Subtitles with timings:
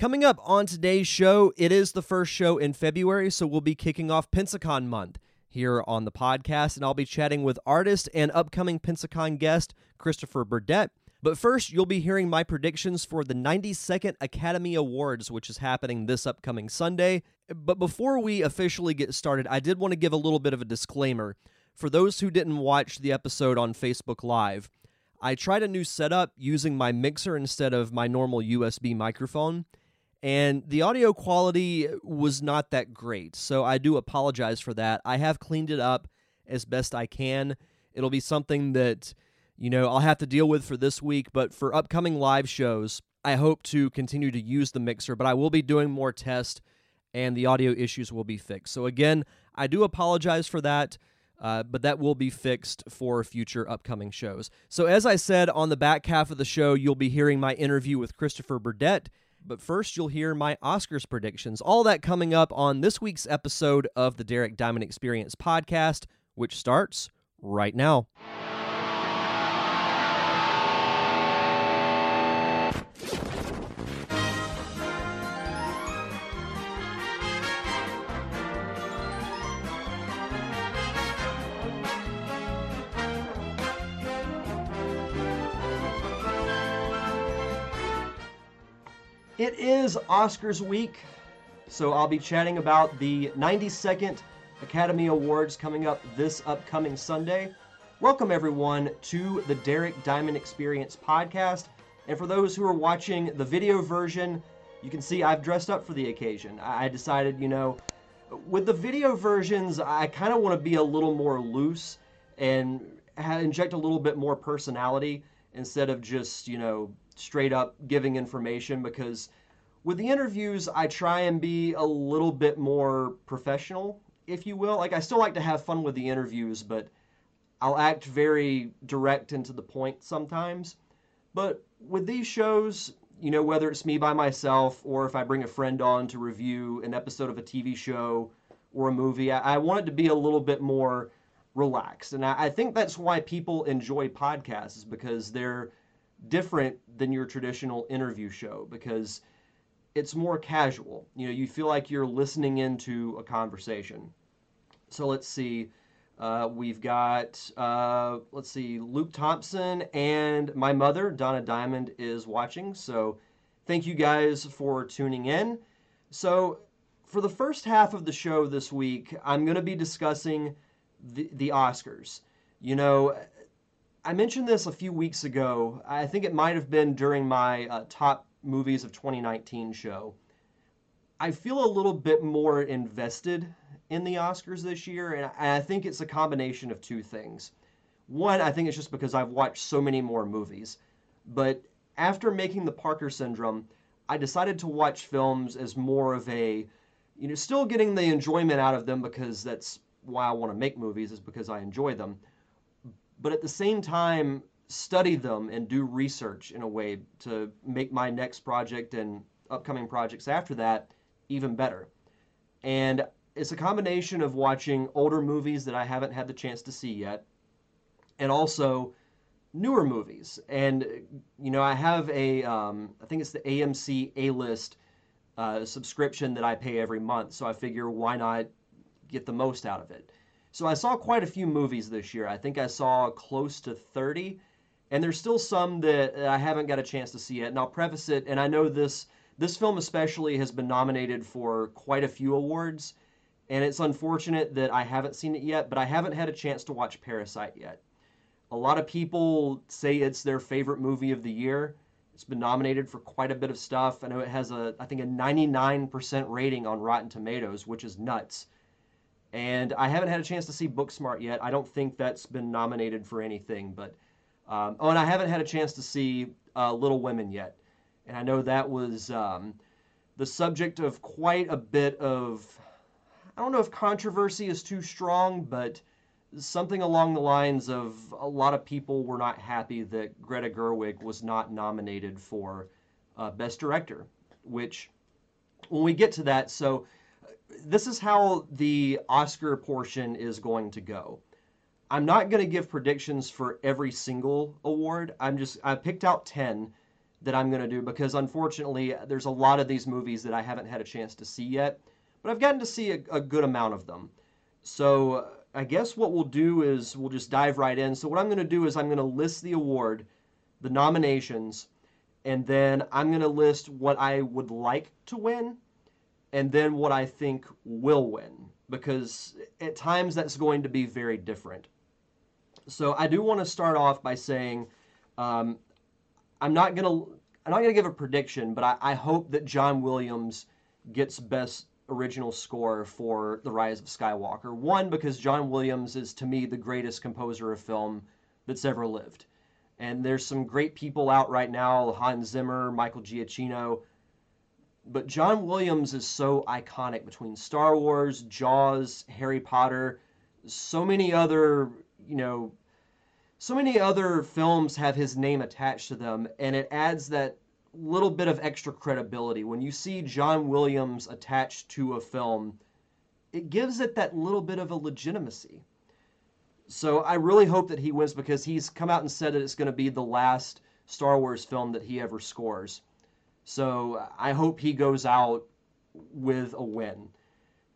[0.00, 3.74] Coming up on today's show, it is the first show in February, so we'll be
[3.74, 8.32] kicking off Pensacon month here on the podcast, and I'll be chatting with artist and
[8.32, 10.90] upcoming Pensacon guest Christopher Burdett.
[11.22, 16.06] But first, you'll be hearing my predictions for the 92nd Academy Awards, which is happening
[16.06, 17.22] this upcoming Sunday.
[17.54, 20.62] But before we officially get started, I did want to give a little bit of
[20.62, 21.36] a disclaimer.
[21.74, 24.70] For those who didn't watch the episode on Facebook Live,
[25.20, 29.66] I tried a new setup using my mixer instead of my normal USB microphone,
[30.22, 33.34] and the audio quality was not that great.
[33.34, 35.00] So I do apologize for that.
[35.04, 36.08] I have cleaned it up
[36.46, 37.56] as best I can.
[37.94, 39.14] It'll be something that
[39.60, 43.02] you know, I'll have to deal with for this week, but for upcoming live shows,
[43.22, 46.62] I hope to continue to use the mixer, but I will be doing more tests
[47.12, 48.72] and the audio issues will be fixed.
[48.72, 50.96] So, again, I do apologize for that,
[51.38, 54.48] uh, but that will be fixed for future upcoming shows.
[54.70, 57.52] So, as I said on the back half of the show, you'll be hearing my
[57.54, 59.10] interview with Christopher Burdett.
[59.44, 61.60] But first, you'll hear my Oscars predictions.
[61.60, 66.56] All that coming up on this week's episode of the Derek Diamond Experience podcast, which
[66.56, 68.06] starts right now.
[89.40, 90.98] It is Oscars week,
[91.66, 94.18] so I'll be chatting about the 92nd
[94.60, 97.50] Academy Awards coming up this upcoming Sunday.
[98.00, 101.68] Welcome, everyone, to the Derek Diamond Experience podcast.
[102.06, 104.42] And for those who are watching the video version,
[104.82, 106.60] you can see I've dressed up for the occasion.
[106.62, 107.78] I decided, you know,
[108.46, 111.96] with the video versions, I kind of want to be a little more loose
[112.36, 112.82] and
[113.16, 115.22] inject a little bit more personality
[115.54, 119.28] instead of just, you know, straight up giving information because
[119.84, 124.76] with the interviews, I try and be a little bit more professional, if you will.
[124.76, 126.88] Like, I still like to have fun with the interviews, but
[127.62, 130.76] I'll act very direct and to the point sometimes.
[131.34, 135.44] But with these shows, you know, whether it's me by myself or if I bring
[135.44, 138.30] a friend on to review an episode of a TV show
[138.72, 141.10] or a movie, I, I want it to be a little bit more
[141.54, 142.12] relaxed.
[142.12, 145.70] And I, I think that's why people enjoy podcasts, because they're
[146.28, 149.22] different than your traditional interview show because
[149.94, 151.06] it's more casual.
[151.16, 154.12] You know, you feel like you're listening into a conversation.
[154.88, 155.70] So let's see.
[156.18, 162.74] Uh, we've got, uh, let's see, Luke Thompson and my mother, Donna Diamond, is watching.
[162.74, 163.18] So
[163.66, 165.58] thank you guys for tuning in.
[166.10, 166.58] So
[167.06, 170.54] for the first half of the show this week, I'm going to be discussing
[171.02, 172.20] the, the Oscars.
[172.60, 173.16] You know,
[174.02, 175.82] I mentioned this a few weeks ago.
[175.86, 180.14] I think it might have been during my uh, top movies of 2019 show.
[181.20, 183.54] I feel a little bit more invested
[183.90, 187.52] in the Oscars this year, and I think it's a combination of two things.
[188.06, 190.78] One, I think it's just because I've watched so many more movies.
[191.34, 191.62] But
[191.98, 193.68] after making the Parker Syndrome,
[194.08, 196.66] I decided to watch films as more of a,
[197.18, 200.58] you know, still getting the enjoyment out of them because that's why I want to
[200.58, 202.18] make movies, is because I enjoy them
[203.20, 207.92] but at the same time study them and do research in a way to make
[207.92, 210.90] my next project and upcoming projects after that
[211.28, 211.88] even better.
[212.62, 213.04] And
[213.34, 216.92] it's a combination of watching older movies that I haven't had the chance to see
[216.92, 217.24] yet
[218.18, 218.94] and also
[219.52, 220.38] newer movies.
[220.48, 220.86] And,
[221.42, 224.76] you know, I have a, um, I think it's the AMC A list
[225.36, 227.32] uh, subscription that I pay every month.
[227.32, 228.46] So I figure why not
[229.08, 230.10] get the most out of it.
[230.52, 232.26] So I saw quite a few movies this year.
[232.26, 234.40] I think I saw close to 30,
[234.90, 237.48] and there's still some that I haven't got a chance to see yet.
[237.48, 239.06] And I'll preface it, and I know this
[239.38, 242.94] this film especially has been nominated for quite a few awards,
[243.48, 246.64] and it's unfortunate that I haven't seen it yet, but I haven't had a chance
[246.64, 247.80] to watch Parasite yet.
[248.50, 251.76] A lot of people say it's their favorite movie of the year.
[252.12, 254.02] It's been nominated for quite a bit of stuff.
[254.02, 257.98] I know it has a I think a 99% rating on Rotten Tomatoes, which is
[257.98, 258.48] nuts.
[259.32, 261.42] And I haven't had a chance to see Booksmart yet.
[261.42, 263.72] I don't think that's been nominated for anything.
[263.72, 263.94] But
[264.48, 267.56] um, oh, and I haven't had a chance to see uh, Little Women yet.
[268.06, 269.54] And I know that was um,
[270.16, 272.44] the subject of quite a bit of
[273.36, 275.80] I don't know if controversy is too strong, but
[276.36, 281.02] something along the lines of a lot of people were not happy that Greta Gerwig
[281.02, 282.68] was not nominated for
[283.16, 284.06] uh, Best Director,
[284.44, 284.90] which
[285.68, 286.86] when we get to that, so
[287.64, 291.20] this is how the Oscar portion is going to go.
[291.90, 295.14] I'm not going to give predictions for every single award.
[295.18, 296.72] I'm just I picked out 10
[297.22, 300.40] that I'm going to do because unfortunately there's a lot of these movies that I
[300.40, 301.80] haven't had a chance to see yet,
[302.22, 304.10] but I've gotten to see a, a good amount of them.
[304.62, 307.94] So I guess what we'll do is we'll just dive right in.
[307.94, 310.06] So what I'm going to do is I'm going to list the award,
[310.60, 311.68] the nominations,
[312.24, 315.56] and then I'm going to list what I would like to win
[316.32, 321.16] and then what I think will win because at times that's going to be very
[321.16, 321.66] different.
[322.68, 324.68] So I do want to start off by saying
[325.18, 325.58] um,
[326.40, 327.02] I'm not gonna
[327.44, 330.46] I'm not gonna give a prediction, but I, I hope that John Williams
[330.92, 334.54] gets best original score for The Rise of Skywalker.
[334.54, 338.02] One, because John Williams is to me the greatest composer of film
[338.46, 339.26] that's ever lived.
[339.80, 343.80] And there's some great people out right now, Hans Zimmer, Michael Giacchino.
[344.92, 350.00] But John Williams is so iconic between Star Wars, Jaws, Harry Potter,
[350.46, 351.70] so many other,
[352.08, 352.50] you know,
[353.38, 357.36] so many other films have his name attached to them, and it adds that
[357.72, 359.44] little bit of extra credibility.
[359.44, 362.58] When you see John Williams attached to a film,
[363.32, 365.62] it gives it that little bit of a legitimacy.
[366.66, 369.54] So I really hope that he wins because he's come out and said that it's
[369.54, 372.82] going to be the last Star Wars film that he ever scores.
[373.50, 375.42] So I hope he goes out
[376.14, 377.08] with a win.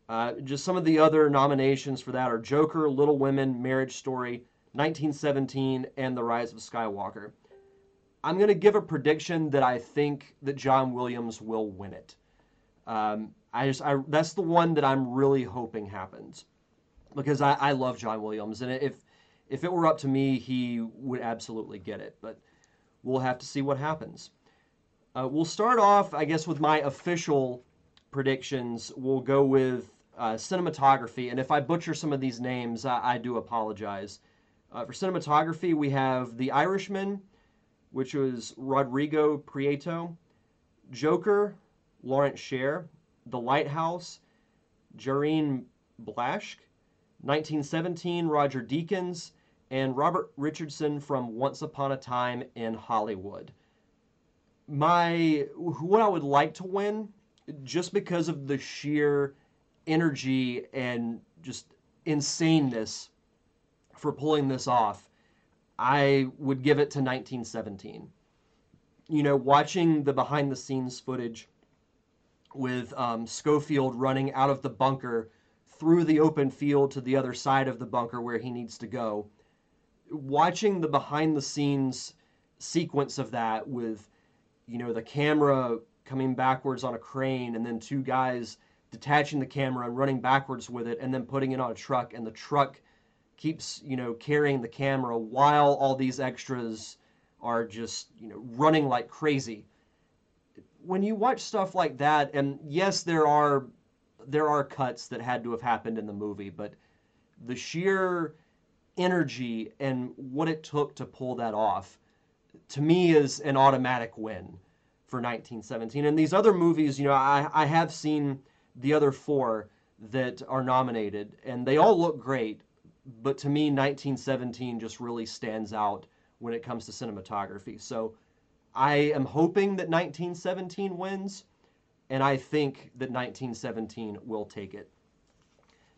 [0.08, 4.44] Uh, just some of the other nominations for that are Joker, Little Women, Marriage Story,
[4.74, 7.32] 1917, and The Rise of Skywalker.
[8.22, 12.14] I'm going to give a prediction that I think that John Williams will win it.
[12.86, 16.44] Um, I just I, that's the one that I'm really hoping happens
[17.16, 19.04] because I, I love John Williams and if
[19.48, 22.16] if it were up to me, he would absolutely get it.
[22.20, 22.38] But
[23.02, 24.30] we'll have to see what happens.
[25.16, 27.62] Uh, we'll start off, I guess, with my official
[28.10, 28.90] predictions.
[28.96, 33.18] We'll go with uh, cinematography, and if I butcher some of these names, I, I
[33.18, 34.18] do apologize.
[34.72, 37.22] Uh, for cinematography, we have The Irishman,
[37.92, 40.16] which was Rodrigo Prieto,
[40.90, 41.54] Joker,
[42.02, 42.88] Lawrence Sher,
[43.26, 44.18] The Lighthouse,
[44.96, 45.62] Jarin
[46.02, 46.66] Blaschke,
[47.20, 49.30] 1917, Roger Deakins,
[49.70, 53.52] and Robert Richardson from Once Upon a Time in Hollywood.
[54.66, 57.08] My what I would like to win,
[57.62, 59.34] just because of the sheer
[59.86, 61.66] energy and just
[62.06, 63.10] insaneness
[63.92, 65.10] for pulling this off,
[65.78, 68.10] I would give it to 1917.
[69.08, 71.48] You know, watching the behind the scenes footage
[72.54, 75.30] with um, Schofield running out of the bunker
[75.68, 78.86] through the open field to the other side of the bunker where he needs to
[78.86, 79.26] go.
[80.10, 82.14] Watching the behind the scenes
[82.58, 84.08] sequence of that with,
[84.66, 88.58] you know, the camera coming backwards on a crane and then two guys
[88.90, 92.14] detaching the camera and running backwards with it and then putting it on a truck
[92.14, 92.80] and the truck
[93.36, 96.98] keeps you know carrying the camera while all these extras
[97.42, 99.64] are just you know running like crazy.
[100.84, 103.66] When you watch stuff like that and yes there are
[104.26, 106.72] there are cuts that had to have happened in the movie but
[107.46, 108.34] the sheer
[108.96, 111.98] energy and what it took to pull that off
[112.68, 114.58] to me is an automatic win
[115.06, 118.40] for 1917 and these other movies you know i, I have seen
[118.76, 119.68] the other four
[120.10, 122.62] that are nominated and they all look great
[123.22, 126.06] but to me, 1917 just really stands out
[126.38, 127.80] when it comes to cinematography.
[127.80, 128.14] So
[128.74, 131.44] I am hoping that 1917 wins,
[132.10, 134.90] and I think that 1917 will take it.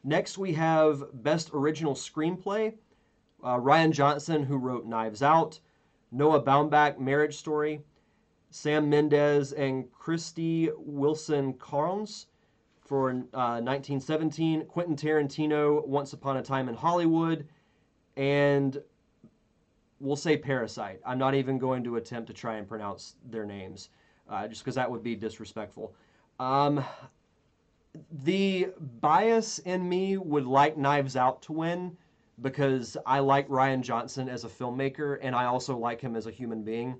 [0.02, 2.74] Next, we have Best Original Screenplay.
[3.42, 5.60] Uh, Rian Johnson, who wrote Knives Out,
[6.12, 7.80] Noah Baumbach, Marriage Story,
[8.50, 12.26] Sam Mendes, and Christy Wilson Carnes
[12.80, 17.46] for uh, 1917, Quentin Tarantino, Once Upon a Time in Hollywood,
[18.16, 18.80] and
[19.98, 21.00] we'll say Parasite.
[21.04, 23.90] I'm not even going to attempt to try and pronounce their names,
[24.28, 25.94] uh, just because that would be disrespectful.
[26.38, 26.84] Um,
[28.24, 28.68] the
[29.00, 31.96] bias in me would like Knives Out to win
[32.42, 36.30] because I like Rian Johnson as a filmmaker and I also like him as a
[36.30, 36.96] human being.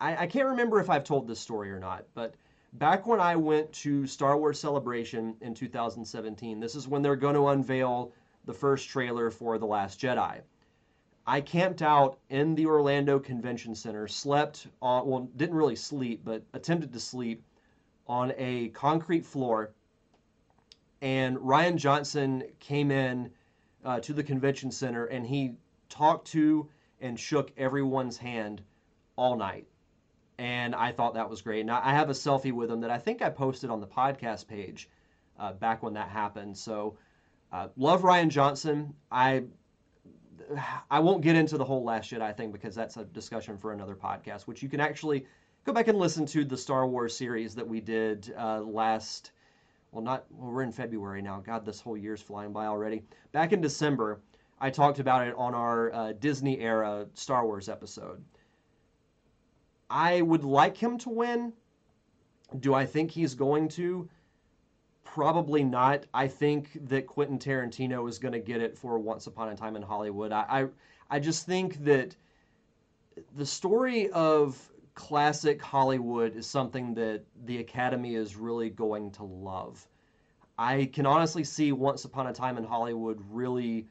[0.00, 2.34] I, I can't remember if I've told this story or not, but
[2.74, 7.34] back when I went to Star Wars Celebration in 2017, this is when they're going
[7.34, 8.12] to unveil
[8.46, 10.40] the first trailer for The Last Jedi.
[11.26, 16.42] I camped out in the Orlando Convention Center, slept on, well, didn't really sleep, but
[16.54, 17.42] attempted to sleep
[18.06, 19.72] on a concrete floor.
[21.02, 23.30] And Rian Johnson came in
[23.84, 25.54] uh, to the convention center and he
[25.88, 26.68] talked to
[27.00, 28.62] and shook everyone's hand
[29.16, 29.66] all night
[30.40, 31.60] and I thought that was great.
[31.60, 34.48] And I have a selfie with him that I think I posted on the podcast
[34.48, 34.88] page
[35.38, 36.56] uh, back when that happened.
[36.56, 36.96] So
[37.52, 38.94] uh, love Rian Johnson.
[39.12, 39.44] I
[40.90, 43.94] I won't get into the whole Last Jedi thing because that's a discussion for another
[43.94, 45.26] podcast, which you can actually
[45.64, 49.32] go back and listen to the Star Wars series that we did uh, last.
[49.92, 51.40] Well, not well, we're in February now.
[51.40, 53.02] God, this whole year's flying by already.
[53.32, 54.20] Back in December,
[54.60, 58.22] I talked about it on our uh, Disney era Star Wars episode.
[59.88, 61.52] I would like him to win.
[62.60, 64.08] Do I think he's going to?
[65.02, 66.06] Probably not.
[66.14, 69.74] I think that Quentin Tarantino is going to get it for Once Upon a Time
[69.74, 70.30] in Hollywood.
[70.30, 70.66] I, I,
[71.16, 72.14] I just think that
[73.36, 74.69] the story of
[75.00, 79.88] classic Hollywood is something that the Academy is really going to love.
[80.58, 83.88] I can honestly see Once Upon a Time in Hollywood really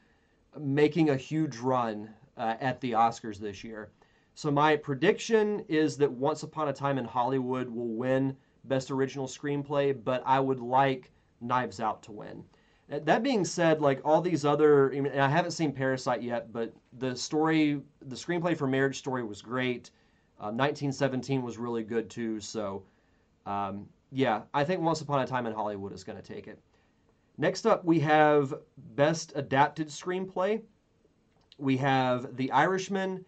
[0.56, 3.90] making a huge run uh, at the Oscars this year.
[4.36, 8.36] So my prediction is that Once Upon a Time in Hollywood will win
[8.66, 12.44] Best Original Screenplay, but I would like Knives Out to win.
[12.90, 17.16] Uh, that being said, like all these other, I haven't seen Parasite yet, but the
[17.16, 19.90] story, the screenplay for Marriage Story was great.
[20.40, 22.40] Uh, 1917 was really good too.
[22.40, 22.82] So,
[23.44, 26.58] um, yeah, I think Once Upon a Time in Hollywood is going to take it.
[27.36, 28.54] Next up, we have
[28.94, 30.62] Best Adapted Screenplay.
[31.58, 33.22] We have The Irishman,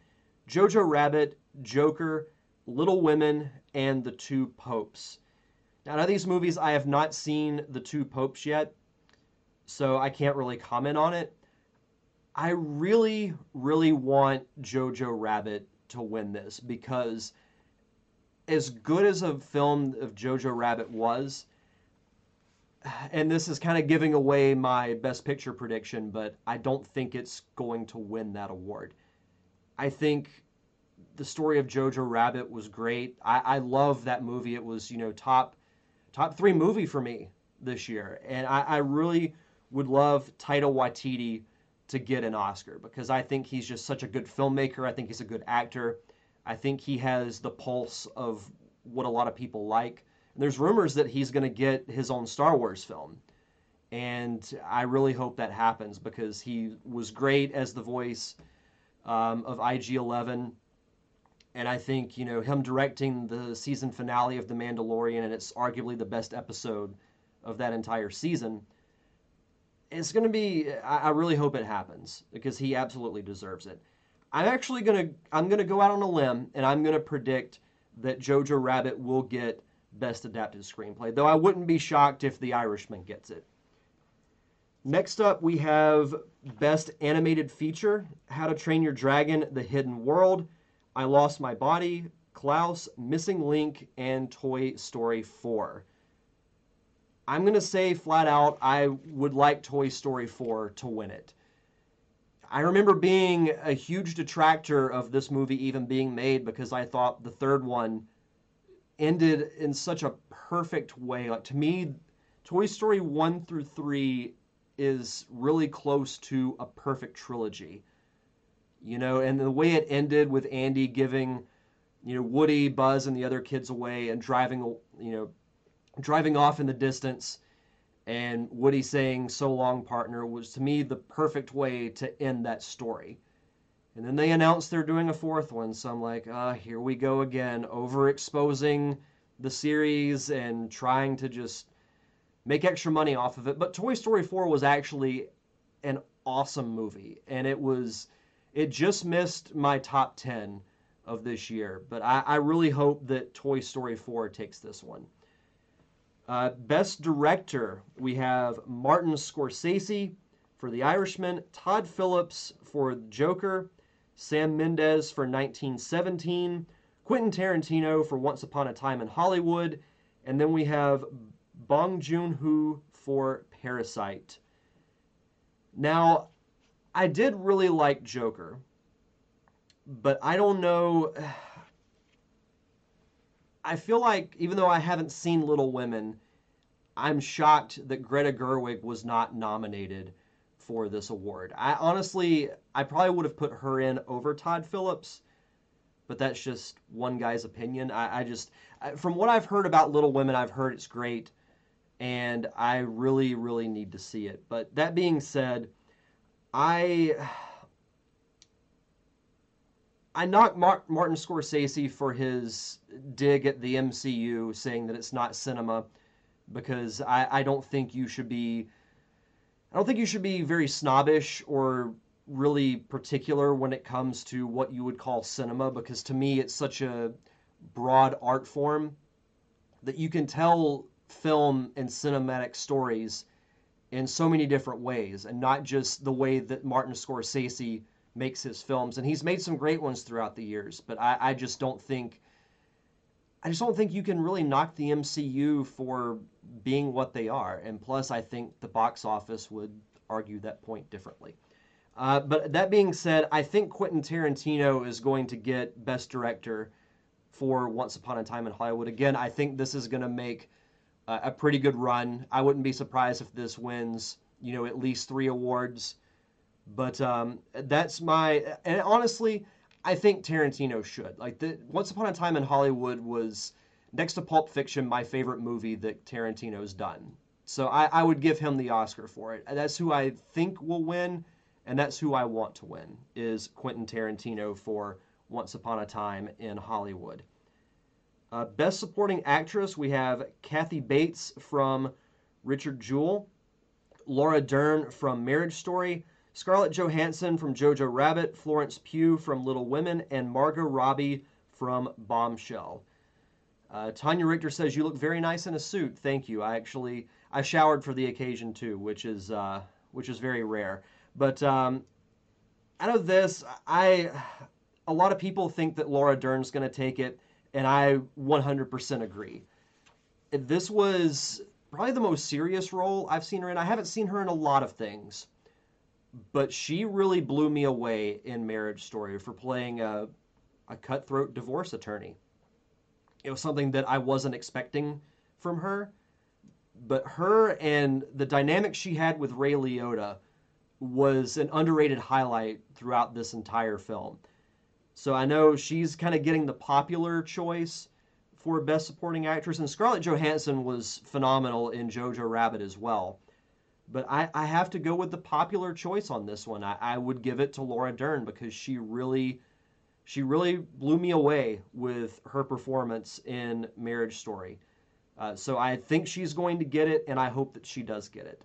[0.48, 2.28] Jojo Rabbit, Joker,
[2.66, 5.18] Little Women, and The Two Popes.
[5.84, 8.74] Now, of these movies, I have not seen The Two Popes yet,
[9.66, 11.36] so I can't really comment on it.
[12.34, 17.32] I really, really want Jojo Rabbit to win this because
[18.48, 21.46] as good as a film of Jojo Rabbit was,
[23.12, 27.14] and this is kind of giving away my best picture prediction, but I don't think
[27.14, 28.94] it's going to win that award.
[29.78, 30.42] I think
[31.16, 33.16] the story of Jojo Rabbit was great.
[33.22, 34.54] I, I love that movie.
[34.54, 35.56] It was, you know, top
[36.12, 37.28] top three movie for me
[37.60, 38.20] this year.
[38.26, 39.34] And I, I really
[39.70, 41.42] would love Taika Waititi
[41.92, 44.86] to get an Oscar because I think he's just such a good filmmaker.
[44.86, 45.98] I think he's a good actor.
[46.44, 48.50] I think he has the pulse of
[48.84, 50.04] what a lot of people like.
[50.34, 53.16] And there's rumors that he's going to get his own Star Wars film.
[53.92, 58.34] And I really hope that happens because he was great as the voice
[59.04, 60.52] um, of IG 11
[61.54, 65.52] and I think you know him directing the season finale of The Mandalorian, and it's
[65.52, 66.94] arguably the best episode
[67.44, 68.62] of that entire season.
[69.92, 70.72] It's going to be.
[70.82, 73.80] I really hope it happens because he absolutely deserves it.
[74.32, 75.14] I'm actually going to.
[75.32, 77.60] I'm going to go out on a limb, and I'm going to predict
[77.98, 79.62] that Jojo Rabbit will get
[79.94, 81.14] Best Adapted Screenplay.
[81.14, 83.44] Though I wouldn't be shocked if The Irishman gets it.
[84.84, 86.14] Next up, we have
[86.58, 90.48] Best Animated Feature: How to Train Your Dragon: The Hidden World.
[90.96, 95.84] I Lost My Body, Klaus, Missing Link, and Toy Story 4.
[97.32, 101.32] I'm going to say flat out, I would like Toy Story 4 to win it.
[102.50, 107.24] I remember being a huge detractor of this movie even being made because I thought
[107.24, 108.06] the third one
[108.98, 111.30] ended in such a perfect way.
[111.30, 111.94] Like to me,
[112.44, 114.34] Toy Story 1 through 3
[114.76, 117.82] is really close to a perfect trilogy
[118.84, 121.44] you know, and the way it ended with Andy giving,
[122.04, 124.58] you know, Woody, Buzz, and the other kids away and driving,
[125.00, 125.30] you know,
[126.00, 127.38] driving off in the distance,
[128.06, 132.62] and Woody saying "So long, partner" was to me the perfect way to end that
[132.62, 133.18] story.
[133.94, 136.80] And then they announced they're doing a fourth one, so I'm like, ah, uh, here
[136.80, 138.96] we go again, overexposing
[139.38, 141.66] the series and trying to just
[142.46, 143.58] make extra money off of it.
[143.58, 145.28] But Toy Story 4 was actually
[145.82, 148.08] an awesome movie, and it was
[148.54, 150.60] it just missed my top 10
[151.06, 155.06] of this year, but I, I really hope that Toy Story 4 takes this one.
[156.28, 160.14] Uh, best director, we have Martin Scorsese
[160.56, 163.70] for The Irishman, Todd Phillips for Joker,
[164.14, 166.64] Sam Mendes for 1917,
[167.04, 169.80] Quentin Tarantino for Once Upon a Time in Hollywood,
[170.24, 171.04] and then we have
[171.66, 174.38] Bong Joon Ho for Parasite.
[175.76, 176.28] Now,
[176.94, 178.58] I did really like Joker,
[179.86, 181.12] but I don't know.
[183.64, 186.18] I feel like even though I haven't seen Little Women,
[186.96, 190.12] I'm shocked that Greta Gerwig was not nominated
[190.56, 191.52] for this award.
[191.56, 195.22] I honestly, I probably would have put her in over Todd Phillips,
[196.06, 197.90] but that's just one guy's opinion.
[197.90, 198.50] I, I just,
[198.80, 201.30] I, from what I've heard about Little Women, I've heard it's great,
[202.00, 204.42] and I really, really need to see it.
[204.48, 205.68] But that being said,
[206.52, 207.14] I
[210.14, 212.78] I knock Martin Scorsese for his
[213.14, 215.84] dig at the MCU, saying that it's not cinema,
[216.52, 218.68] because I, I don't think you should be
[219.72, 221.94] I don't think you should be very snobbish or
[222.26, 226.54] really particular when it comes to what you would call cinema, because to me it's
[226.54, 227.12] such a
[227.72, 228.94] broad art form
[229.82, 233.24] that you can tell film and cinematic stories
[233.92, 237.82] in so many different ways and not just the way that Martin Scorsese
[238.14, 238.98] makes his films.
[238.98, 242.20] And he's made some great ones throughout the years, but I, I just don't think
[243.44, 246.18] I just don't think you can really knock the MCU for
[246.62, 247.60] being what they are.
[247.64, 249.72] And plus, I think the box office would
[250.08, 251.34] argue that point differently.
[251.96, 256.70] Uh, but that being said, I think Quentin Tarantino is going to get Best Director
[257.30, 258.86] for Once Upon a Time in Hollywood.
[258.86, 260.48] Again, I think this is going to make
[261.08, 262.24] uh, a pretty good run.
[262.30, 265.96] I wouldn't be surprised if this wins, you know, at least three awards.
[266.74, 269.44] But um, that's my, and honestly,
[269.84, 271.18] I think Tarantino should.
[271.18, 273.52] Like, the, Once Upon a Time in Hollywood was,
[273.92, 277.12] next to Pulp Fiction, my favorite movie that Tarantino's done.
[277.44, 279.44] So I, I would give him the Oscar for it.
[279.50, 281.24] That's who I think will win,
[281.66, 286.30] and that's who I want to win, is Quentin Tarantino for Once Upon a Time
[286.38, 287.22] in Hollywood.
[288.30, 291.92] Uh, Best Supporting Actress, we have Kathy Bates from
[292.44, 293.28] Richard Jewell,
[294.06, 296.04] Laura Dern from Marriage Story,
[296.34, 302.82] Scarlett Johansson from Jojo Rabbit, Florence Pugh from Little Women, and Margot Robbie from Bombshell.
[303.70, 305.96] Uh, Tanya Richter says you look very nice in a suit.
[305.98, 306.42] Thank you.
[306.42, 309.62] I actually I showered for the occasion too, which is uh,
[309.92, 310.82] which is very rare.
[311.16, 311.82] But um,
[312.80, 314.10] out of this, I
[314.88, 317.18] a lot of people think that Laura Dern's going to take it,
[317.54, 319.42] and I 100% agree.
[320.30, 323.56] This was probably the most serious role I've seen her in.
[323.56, 325.28] I haven't seen her in a lot of things,
[326.32, 330.08] but she really blew me away in Marriage Story for playing a,
[330.68, 332.16] a cutthroat divorce attorney.
[333.24, 335.00] It was something that I wasn't expecting
[335.38, 335.92] from her,
[336.86, 340.16] but her and the dynamic she had with Ray Liotta
[340.80, 344.18] was an underrated highlight throughout this entire film.
[344.94, 347.88] So I know she's kind of getting the popular choice
[348.34, 353.20] for Best Supporting Actress, and Scarlett Johansson was phenomenal in Jojo Rabbit as well.
[353.92, 356.64] But I, I have to go with the popular choice on this one.
[356.64, 359.40] I, I would give it to Laura Dern because she really
[360.04, 364.58] she really blew me away with her performance in Marriage Story.
[365.18, 368.08] Uh, so I think she's going to get it, and I hope that she does
[368.08, 368.42] get it.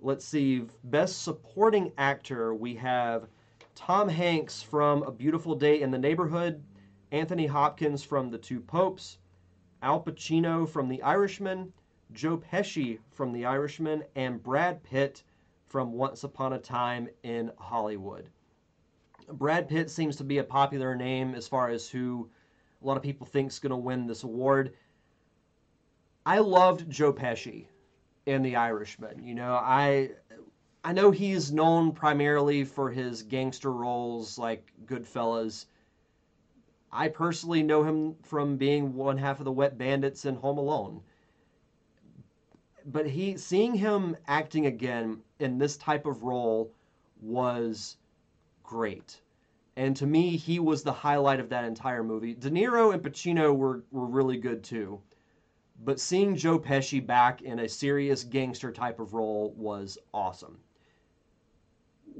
[0.00, 3.26] Let's see, Best Supporting Actor, we have
[3.74, 6.62] Tom Hanks from A Beautiful Day in the Neighborhood,
[7.10, 9.18] Anthony Hopkins from The Two Popes,
[9.82, 11.72] Al Pacino from The Irishman,
[12.12, 15.22] Joe Pesci from The Irishman, and Brad Pitt
[15.66, 18.30] from Once Upon a Time in Hollywood.
[19.30, 22.30] Brad Pitt seems to be a popular name as far as who
[22.80, 24.74] a lot of people think is going to win this award.
[26.24, 27.66] I loved Joe Pesci
[28.24, 29.22] in The Irishman.
[29.22, 30.12] You know, I
[30.82, 35.66] I know he's known primarily for his gangster roles like Goodfellas.
[36.90, 41.02] I personally know him from being one half of the Wet Bandits in Home Alone
[42.90, 46.72] but he seeing him acting again in this type of role
[47.20, 47.98] was
[48.62, 49.20] great.
[49.76, 52.34] And to me, he was the highlight of that entire movie.
[52.34, 55.00] De Niro and Pacino were, were really good too.
[55.84, 60.58] But seeing Joe Pesci back in a serious gangster type of role was awesome.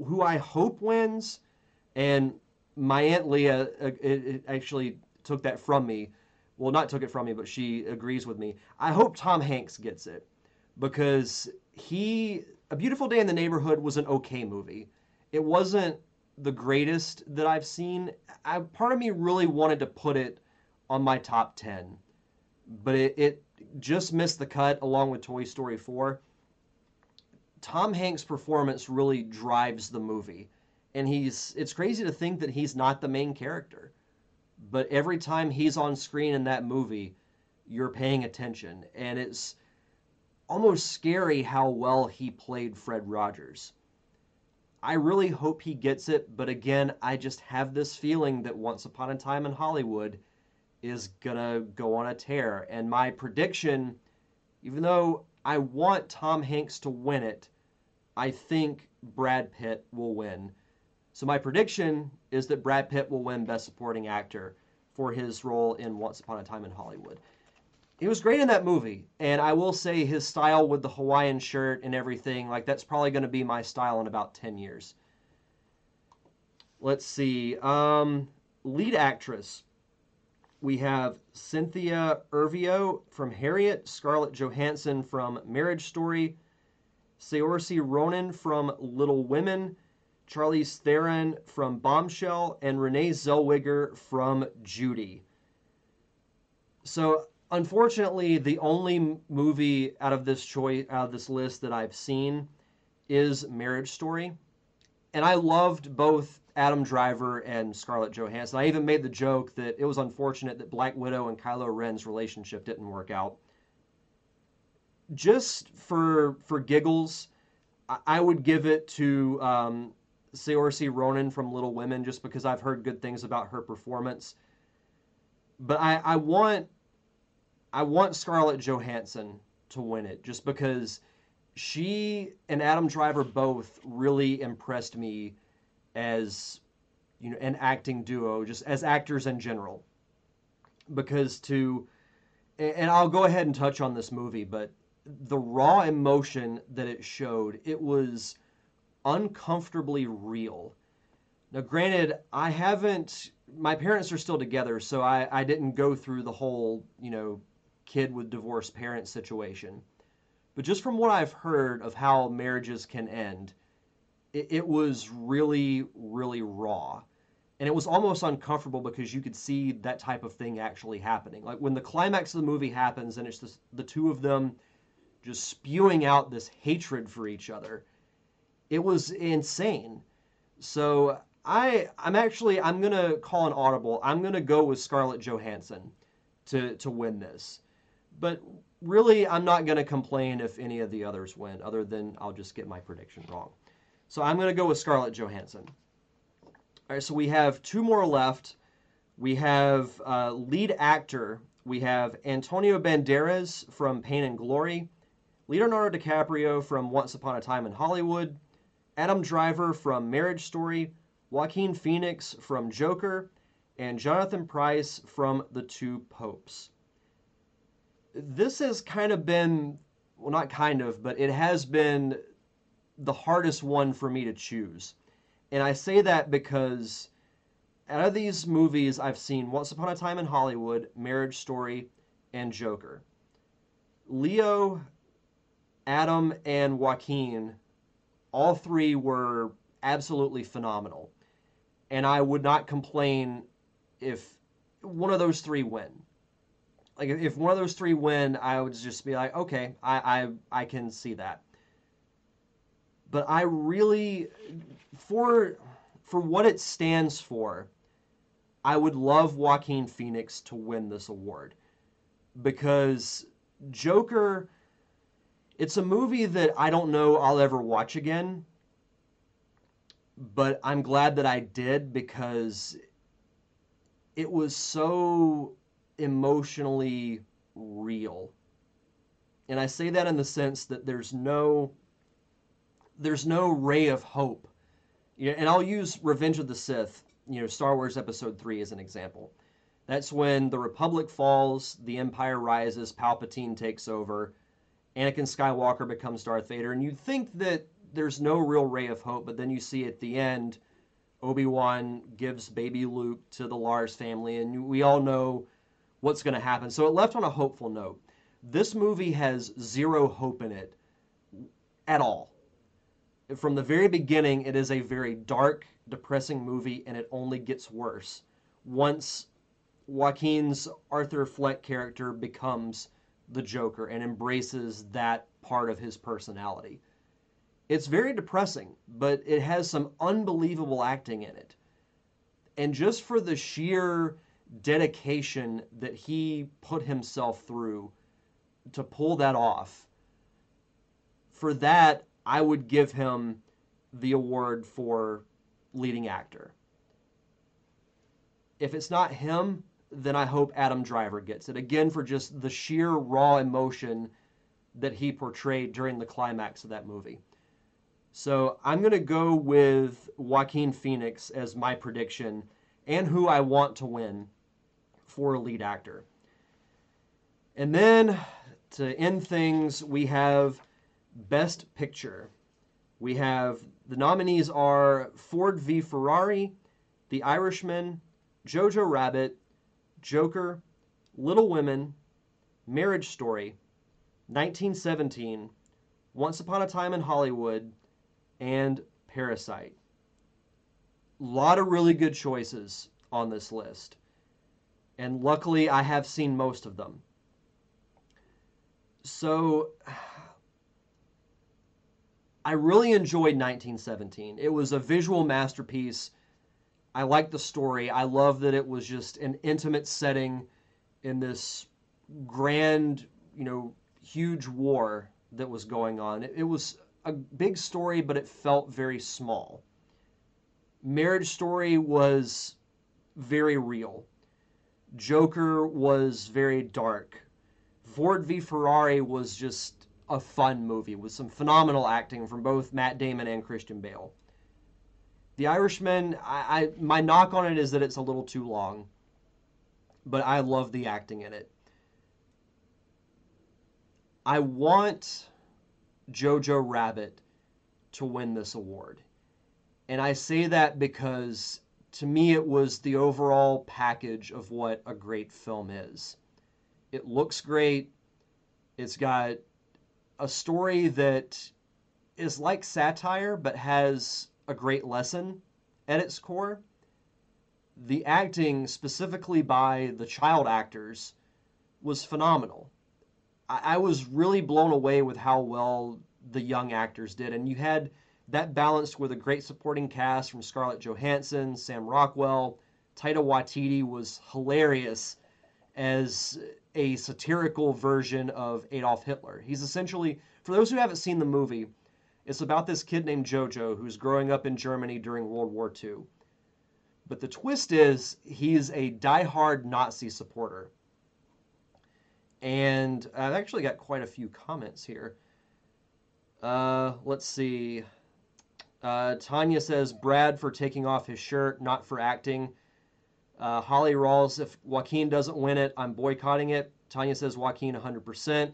[0.05, 1.41] Who I hope wins,
[1.95, 2.33] and
[2.77, 3.91] my Aunt Leah uh,
[4.47, 6.11] actually took that from me.
[6.57, 8.55] Well, not took it from me, but she agrees with me.
[8.79, 10.28] I hope Tom Hanks gets it
[10.79, 14.89] because he A Beautiful Day in the Neighborhood was an okay movie.
[15.31, 15.97] It wasn't
[16.37, 18.11] the greatest that I've seen.
[18.45, 20.39] I, part of me really wanted to put it
[20.89, 21.97] on my top 10,
[22.83, 23.43] but it, it
[23.79, 26.21] just missed the cut along with Toy Story 4.
[27.61, 30.49] Tom Hanks' performance really drives the movie.
[30.95, 33.91] And he's it's crazy to think that he's not the main character.
[34.71, 37.15] But every time he's on screen in that movie,
[37.67, 38.85] you're paying attention.
[38.95, 39.55] And it's
[40.49, 43.71] almost scary how well he played Fred Rogers.
[44.81, 48.85] I really hope he gets it, but again, I just have this feeling that Once
[48.85, 50.17] Upon a Time in Hollywood
[50.81, 52.65] is gonna go on a tear.
[52.69, 53.99] And my prediction,
[54.63, 57.47] even though I want Tom Hanks to win it,
[58.17, 60.51] I think Brad Pitt will win.
[61.13, 64.55] So my prediction is that Brad Pitt will win Best Supporting Actor
[64.93, 67.19] for his role in Once Upon a Time in Hollywood
[67.99, 69.05] he was great in that movie.
[69.19, 73.11] And I will say his style with the Hawaiian shirt and everything, like that's probably
[73.11, 74.95] going to be my style in about 10 years.
[76.79, 77.57] Let's see.
[77.57, 78.29] Um,
[78.63, 79.63] lead actress.
[80.61, 86.35] We have Cynthia Erivo from Harriet, Scarlett Johansson from Marriage Story,
[87.19, 89.75] Saoirse Ronan from Little Women,
[90.27, 95.23] Charlize Theron from Bombshell, and Renee Zellweger from Judy.
[96.83, 101.95] So unfortunately, the only movie out of this choice out of this list that I've
[101.95, 102.47] seen
[103.07, 104.31] is Marriage Story,
[105.13, 108.59] and I loved both Adam Driver and Scarlett Johansson.
[108.59, 112.05] I even made the joke that it was unfortunate that Black Widow and Kylo Ren's
[112.05, 113.37] relationship didn't work out.
[115.15, 117.29] Just for for giggles,
[118.05, 119.93] I, would give it to um,
[120.35, 124.35] Saoirse Ronan from Little Women, just because I've heard good things about her performance.
[125.59, 126.67] But I, I want
[127.71, 131.01] I want Scarlett Johansson to win it, just because
[131.55, 135.35] she and Adam Driver both really impressed me
[135.95, 136.61] as
[137.19, 139.83] you know an acting duo, just as actors in general.
[140.93, 141.87] Because to
[142.57, 144.71] and I'll go ahead and touch on this movie, but
[145.05, 148.35] the raw emotion that it showed, it was
[149.05, 150.73] uncomfortably real.
[151.51, 156.23] Now, granted, I haven't, my parents are still together, so I, I didn't go through
[156.23, 157.41] the whole, you know,
[157.89, 159.81] kid with divorced parents situation.
[160.55, 163.53] But just from what I've heard of how marriages can end,
[164.31, 167.01] it, it was really, really raw.
[167.59, 171.43] And it was almost uncomfortable because you could see that type of thing actually happening.
[171.43, 174.55] Like when the climax of the movie happens and it's just the two of them
[175.23, 177.83] just spewing out this hatred for each other.
[178.69, 180.01] It was insane.
[180.59, 183.99] So I I'm actually I'm gonna call an audible.
[184.03, 185.91] I'm gonna go with Scarlett Johansson
[186.45, 187.61] to to win this.
[188.19, 188.41] But
[188.81, 192.55] really I'm not gonna complain if any of the others win, other than I'll just
[192.55, 193.51] get my prediction wrong.
[194.07, 195.65] So I'm gonna go with Scarlett Johansson.
[196.45, 198.55] All right, so we have two more left.
[199.17, 201.41] We have uh, lead actor.
[201.65, 204.89] We have Antonio Banderas from Pain and Glory.
[205.47, 208.37] Leonardo DiCaprio from Once Upon a Time in Hollywood,
[208.97, 210.93] Adam Driver from Marriage Story,
[211.31, 213.31] Joaquin Phoenix from Joker,
[213.77, 216.69] and Jonathan Pryce from The Two Popes.
[218.13, 219.77] This has kind of been,
[220.17, 222.17] well, not kind of, but it has been
[222.97, 224.95] the hardest one for me to choose.
[225.51, 227.09] And I say that because
[227.89, 231.89] out of these movies, I've seen Once Upon a Time in Hollywood, Marriage Story,
[232.33, 233.01] and Joker.
[234.07, 234.81] Leo
[235.87, 237.55] Adam and Joaquin,
[238.31, 241.09] all three were absolutely phenomenal.
[241.89, 243.43] And I would not complain
[243.99, 244.37] if
[244.81, 245.89] one of those three win.
[246.99, 250.61] Like if one of those three win, I would just be like, okay, I I,
[250.61, 251.41] I can see that.
[253.09, 254.27] But I really
[254.97, 255.55] for
[256.03, 257.67] for what it stands for,
[258.65, 261.55] I would love Joaquin Phoenix to win this award.
[262.41, 263.25] Because
[263.71, 264.49] Joker
[265.57, 268.45] it's a movie that I don't know I'll ever watch again,
[270.35, 272.77] but I'm glad that I did because
[274.15, 275.53] it was so
[275.99, 277.21] emotionally
[277.55, 278.31] real.
[279.47, 281.71] And I say that in the sense that there's no
[282.99, 284.47] there's no ray of hope.
[285.17, 288.79] And I'll use Revenge of the Sith, you know, Star Wars episode 3 as an
[288.79, 289.31] example.
[289.87, 294.33] That's when the Republic falls, the Empire rises, Palpatine takes over,
[294.95, 299.25] Anakin Skywalker becomes Darth Vader, and you think that there's no real ray of hope,
[299.25, 300.59] but then you see at the end,
[301.21, 305.45] Obi Wan gives baby Luke to the Lars family, and we all know
[306.01, 306.69] what's going to happen.
[306.69, 307.99] So it left on a hopeful note.
[308.43, 310.73] This movie has zero hope in it
[311.87, 312.29] at all.
[313.35, 317.69] From the very beginning, it is a very dark, depressing movie, and it only gets
[317.69, 318.23] worse
[318.65, 319.27] once
[319.87, 322.89] Joaquin's Arthur Fleck character becomes
[323.29, 326.79] the Joker and embraces that part of his personality.
[327.69, 331.55] It's very depressing, but it has some unbelievable acting in it.
[332.57, 334.17] And just for the sheer
[334.61, 337.91] dedication that he put himself through
[338.73, 339.87] to pull that off,
[341.31, 343.41] for that, I would give him
[343.93, 345.23] the award for
[345.73, 346.51] leading actor.
[348.59, 351.57] If it's not him, then I hope Adam Driver gets it.
[351.57, 354.09] Again, for just the sheer raw emotion
[354.75, 357.19] that he portrayed during the climax of that movie.
[358.11, 362.43] So I'm going to go with Joaquin Phoenix as my prediction
[362.85, 364.27] and who I want to win
[365.19, 366.05] for lead actor.
[367.57, 368.17] And then
[368.71, 370.61] to end things, we have
[371.13, 372.29] Best Picture.
[373.01, 376.53] We have the nominees are Ford v Ferrari,
[377.09, 377.99] The Irishman,
[378.47, 379.35] Jojo Rabbit,
[380.01, 380.61] Joker,
[381.17, 381.93] Little Women,
[382.65, 383.57] Marriage Story,
[384.27, 385.49] 1917,
[386.13, 387.69] Once Upon a Time in Hollywood,
[388.39, 389.73] and Parasite.
[391.19, 393.97] A lot of really good choices on this list.
[394.99, 397.01] And luckily, I have seen most of them.
[399.03, 399.69] So,
[402.43, 404.37] I really enjoyed 1917.
[404.37, 406.11] It was a visual masterpiece.
[406.93, 407.89] I liked the story.
[407.89, 410.45] I love that it was just an intimate setting
[411.03, 411.67] in this
[412.27, 416.23] grand, you know, huge war that was going on.
[416.23, 419.63] It, it was a big story, but it felt very small.
[420.83, 422.57] Marriage Story was
[423.15, 424.03] very real.
[424.95, 427.21] Joker was very dark.
[427.83, 432.97] Ford v Ferrari was just a fun movie with some phenomenal acting from both Matt
[432.97, 434.11] Damon and Christian Bale.
[435.37, 438.87] The Irishman, I, I my knock on it is that it's a little too long,
[440.05, 441.49] but I love the acting in it.
[444.25, 445.27] I want
[446.11, 447.21] Jojo Rabbit
[447.93, 449.01] to win this award.
[449.87, 454.93] And I say that because to me it was the overall package of what a
[454.93, 456.17] great film is.
[456.91, 457.91] It looks great.
[458.77, 459.37] It's got
[460.19, 461.51] a story that
[462.17, 465.41] is like satire but has a great lesson
[465.87, 466.61] at its core.
[467.77, 471.13] The acting, specifically by the child actors,
[471.81, 472.69] was phenomenal.
[473.47, 475.99] I, I was really blown away with how well
[476.31, 477.33] the young actors did.
[477.33, 477.91] And you had
[478.31, 482.59] that balanced with a great supporting cast from Scarlett Johansson, Sam Rockwell.
[482.95, 485.17] Taika Waititi was hilarious
[485.75, 486.39] as
[486.75, 489.41] a satirical version of Adolf Hitler.
[489.45, 491.67] He's essentially, for those who haven't seen the movie,
[492.25, 496.03] it's about this kid named Jojo who's growing up in Germany during World War II.
[497.07, 500.69] But the twist is he's a die-hard Nazi supporter.
[502.41, 505.15] And I've actually got quite a few comments here.
[506.43, 507.83] Uh, let's see.
[508.81, 512.49] Uh, Tanya says Brad for taking off his shirt, not for acting.
[513.39, 516.71] Uh, Holly Rawls, if Joaquin doesn't win it, I'm boycotting it.
[516.89, 518.51] Tanya says Joaquin 100%.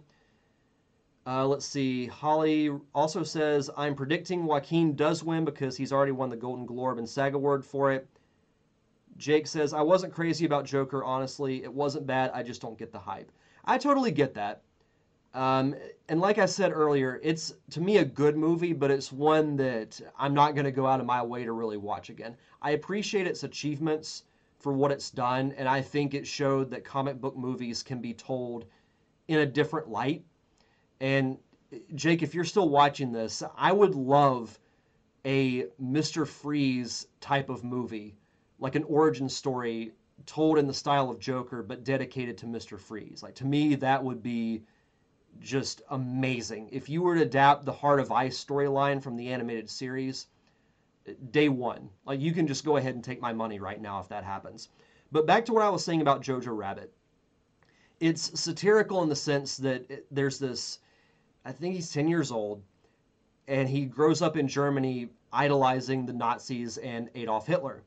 [1.28, 2.06] Uh, let's see.
[2.06, 7.00] Holly also says I'm predicting Joaquin does win because he's already won the Golden Globe
[7.00, 8.08] and SAG Award for it.
[9.18, 11.04] Jake says I wasn't crazy about Joker.
[11.04, 12.32] Honestly, it wasn't bad.
[12.34, 13.32] I just don't get the hype.
[13.64, 14.62] I totally get that.
[15.36, 15.76] Um,
[16.08, 20.00] and like I said earlier, it's to me a good movie, but it's one that
[20.18, 22.38] I'm not going to go out of my way to really watch again.
[22.62, 24.24] I appreciate its achievements
[24.60, 28.14] for what it's done, and I think it showed that comic book movies can be
[28.14, 28.66] told
[29.28, 30.24] in a different light.
[31.02, 31.38] And
[31.96, 34.58] Jake, if you're still watching this, I would love
[35.26, 36.26] a Mr.
[36.26, 38.16] Freeze type of movie,
[38.60, 39.92] like an origin story
[40.26, 42.80] told in the style of Joker, but dedicated to Mr.
[42.80, 43.22] Freeze.
[43.22, 44.64] Like to me, that would be
[45.42, 46.70] just amazing.
[46.72, 50.28] If you were to adapt the Heart of Ice storyline from the animated series,
[51.32, 54.08] day one, like you can just go ahead and take my money right now if
[54.10, 54.70] that happens.
[55.12, 56.92] But back to what I was saying about Jojo Rabbit.
[58.00, 60.80] It's satirical in the sense that it, there's this,
[61.46, 62.62] I think he's 10 years old,
[63.48, 67.84] and he grows up in Germany idolizing the Nazis and Adolf Hitler.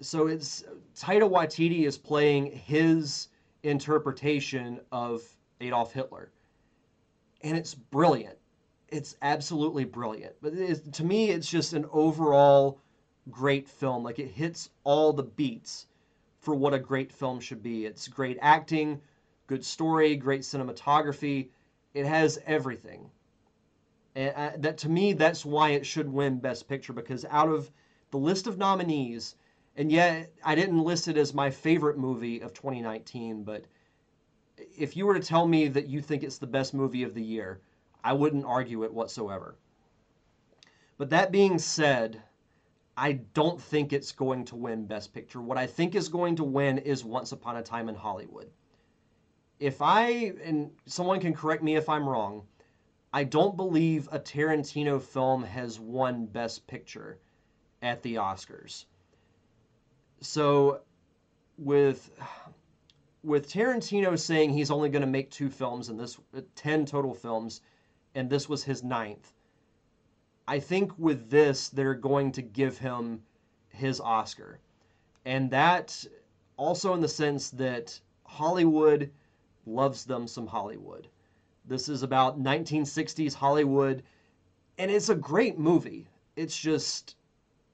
[0.00, 0.64] So it's
[0.96, 3.28] Taika Waititi is playing his
[3.62, 5.22] interpretation of
[5.60, 6.30] Adolf Hitler.
[7.42, 8.38] And it's brilliant.
[8.88, 10.34] It's absolutely brilliant.
[10.40, 12.80] But to me, it's just an overall
[13.30, 14.02] great film.
[14.02, 15.86] Like it hits all the beats
[16.38, 17.86] for what a great film should be.
[17.86, 19.00] It's great acting,
[19.46, 21.48] good story, great cinematography.
[21.94, 23.10] It has everything.
[24.14, 27.70] And I, that to me, that's why it should win Best Picture because out of
[28.10, 29.36] the list of nominees,
[29.76, 33.64] and yet I didn't list it as my favorite movie of 2019, but
[34.76, 37.22] if you were to tell me that you think it's the best movie of the
[37.22, 37.60] year,
[38.02, 39.56] I wouldn't argue it whatsoever.
[40.96, 42.22] But that being said,
[42.96, 45.40] I don't think it's going to win Best Picture.
[45.40, 48.50] What I think is going to win is Once Upon a Time in Hollywood.
[49.60, 52.42] If I, and someone can correct me if I'm wrong,
[53.12, 57.18] I don't believe a Tarantino film has won Best Picture
[57.82, 58.84] at the Oscars.
[60.20, 60.80] So,
[61.56, 62.10] with
[63.22, 67.14] with Tarantino saying he's only going to make two films and this uh, 10 total
[67.14, 67.60] films
[68.14, 69.32] and this was his ninth.
[70.46, 73.22] I think with this they're going to give him
[73.68, 74.60] his Oscar.
[75.24, 76.04] And that
[76.56, 79.10] also in the sense that Hollywood
[79.66, 81.08] loves them some Hollywood.
[81.66, 84.02] This is about 1960s Hollywood
[84.78, 86.06] and it's a great movie.
[86.36, 87.16] It's just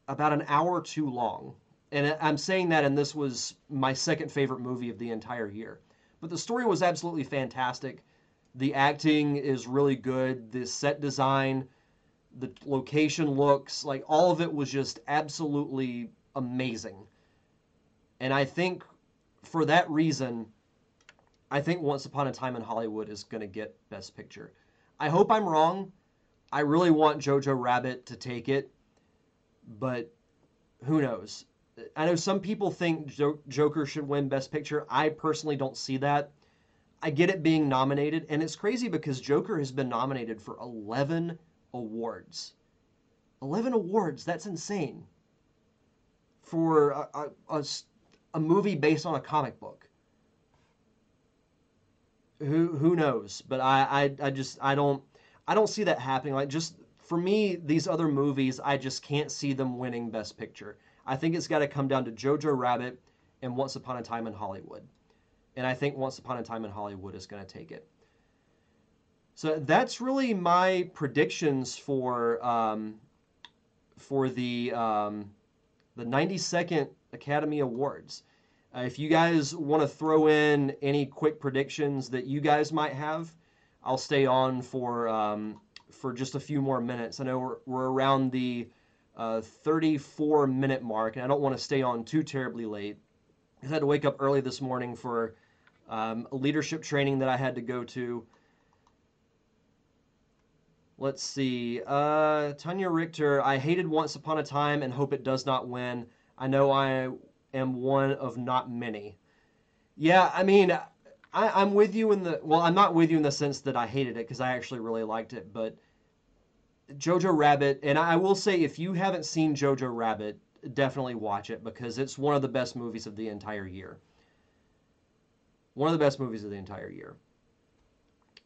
[0.08, 1.54] about an hour too long
[1.94, 5.78] and I'm saying that, and this was my second favorite movie of the entire year.
[6.20, 8.02] But the story was absolutely fantastic.
[8.56, 10.50] The acting is really good.
[10.50, 11.68] The set design,
[12.40, 16.96] the location looks, like all of it was just absolutely amazing.
[18.18, 18.84] And I think
[19.44, 20.46] for that reason,
[21.50, 24.52] I think Once Upon a Time in Hollywood is going to get Best Picture.
[24.98, 25.92] I hope I'm wrong.
[26.50, 28.68] I really want Jojo Rabbit to take it,
[29.78, 30.12] but
[30.84, 31.44] who knows?
[31.96, 33.12] I know some people think
[33.48, 34.86] Joker should win Best Picture.
[34.88, 36.30] I personally don't see that.
[37.02, 41.38] I get it being nominated, and it's crazy because Joker has been nominated for 11
[41.74, 42.54] awards.
[43.42, 45.04] 11 awards, that's insane.
[46.42, 47.64] For a, a,
[48.34, 49.88] a, movie based on a comic book.
[52.38, 53.42] Who who knows?
[53.42, 53.82] But I,
[54.20, 55.02] I I just I don't
[55.48, 56.34] I don't see that happening.
[56.34, 60.78] Like just for me, these other movies, I just can't see them winning Best Picture.
[61.06, 63.00] I think it's got to come down to Jojo Rabbit
[63.42, 64.82] and Once Upon a Time in Hollywood.
[65.56, 67.86] And I think Once Upon a Time in Hollywood is going to take it.
[69.34, 72.94] So that's really my predictions for um,
[73.98, 75.30] for the um,
[75.96, 78.22] the 92nd Academy Awards.
[78.74, 82.92] Uh, if you guys want to throw in any quick predictions that you guys might
[82.92, 83.34] have,
[83.82, 87.20] I'll stay on for um, for just a few more minutes.
[87.20, 88.68] I know we're, we're around the
[89.16, 92.98] uh, 34 minute mark, and I don't want to stay on too terribly late.
[93.62, 95.34] I had to wake up early this morning for
[95.88, 98.26] um, a leadership training that I had to go to.
[100.98, 101.80] Let's see.
[101.86, 106.06] Uh, Tanya Richter, I hated Once Upon a Time and hope it does not win.
[106.38, 107.10] I know I
[107.52, 109.18] am one of not many.
[109.96, 110.76] Yeah, I mean,
[111.32, 112.40] I, am with you in the.
[112.42, 114.80] Well, I'm not with you in the sense that I hated it because I actually
[114.80, 115.76] really liked it, but
[116.92, 120.38] Jojo Rabbit, and I will say if you haven't seen Jojo Rabbit,
[120.74, 123.98] definitely watch it because it's one of the best movies of the entire year.
[125.74, 127.16] One of the best movies of the entire year.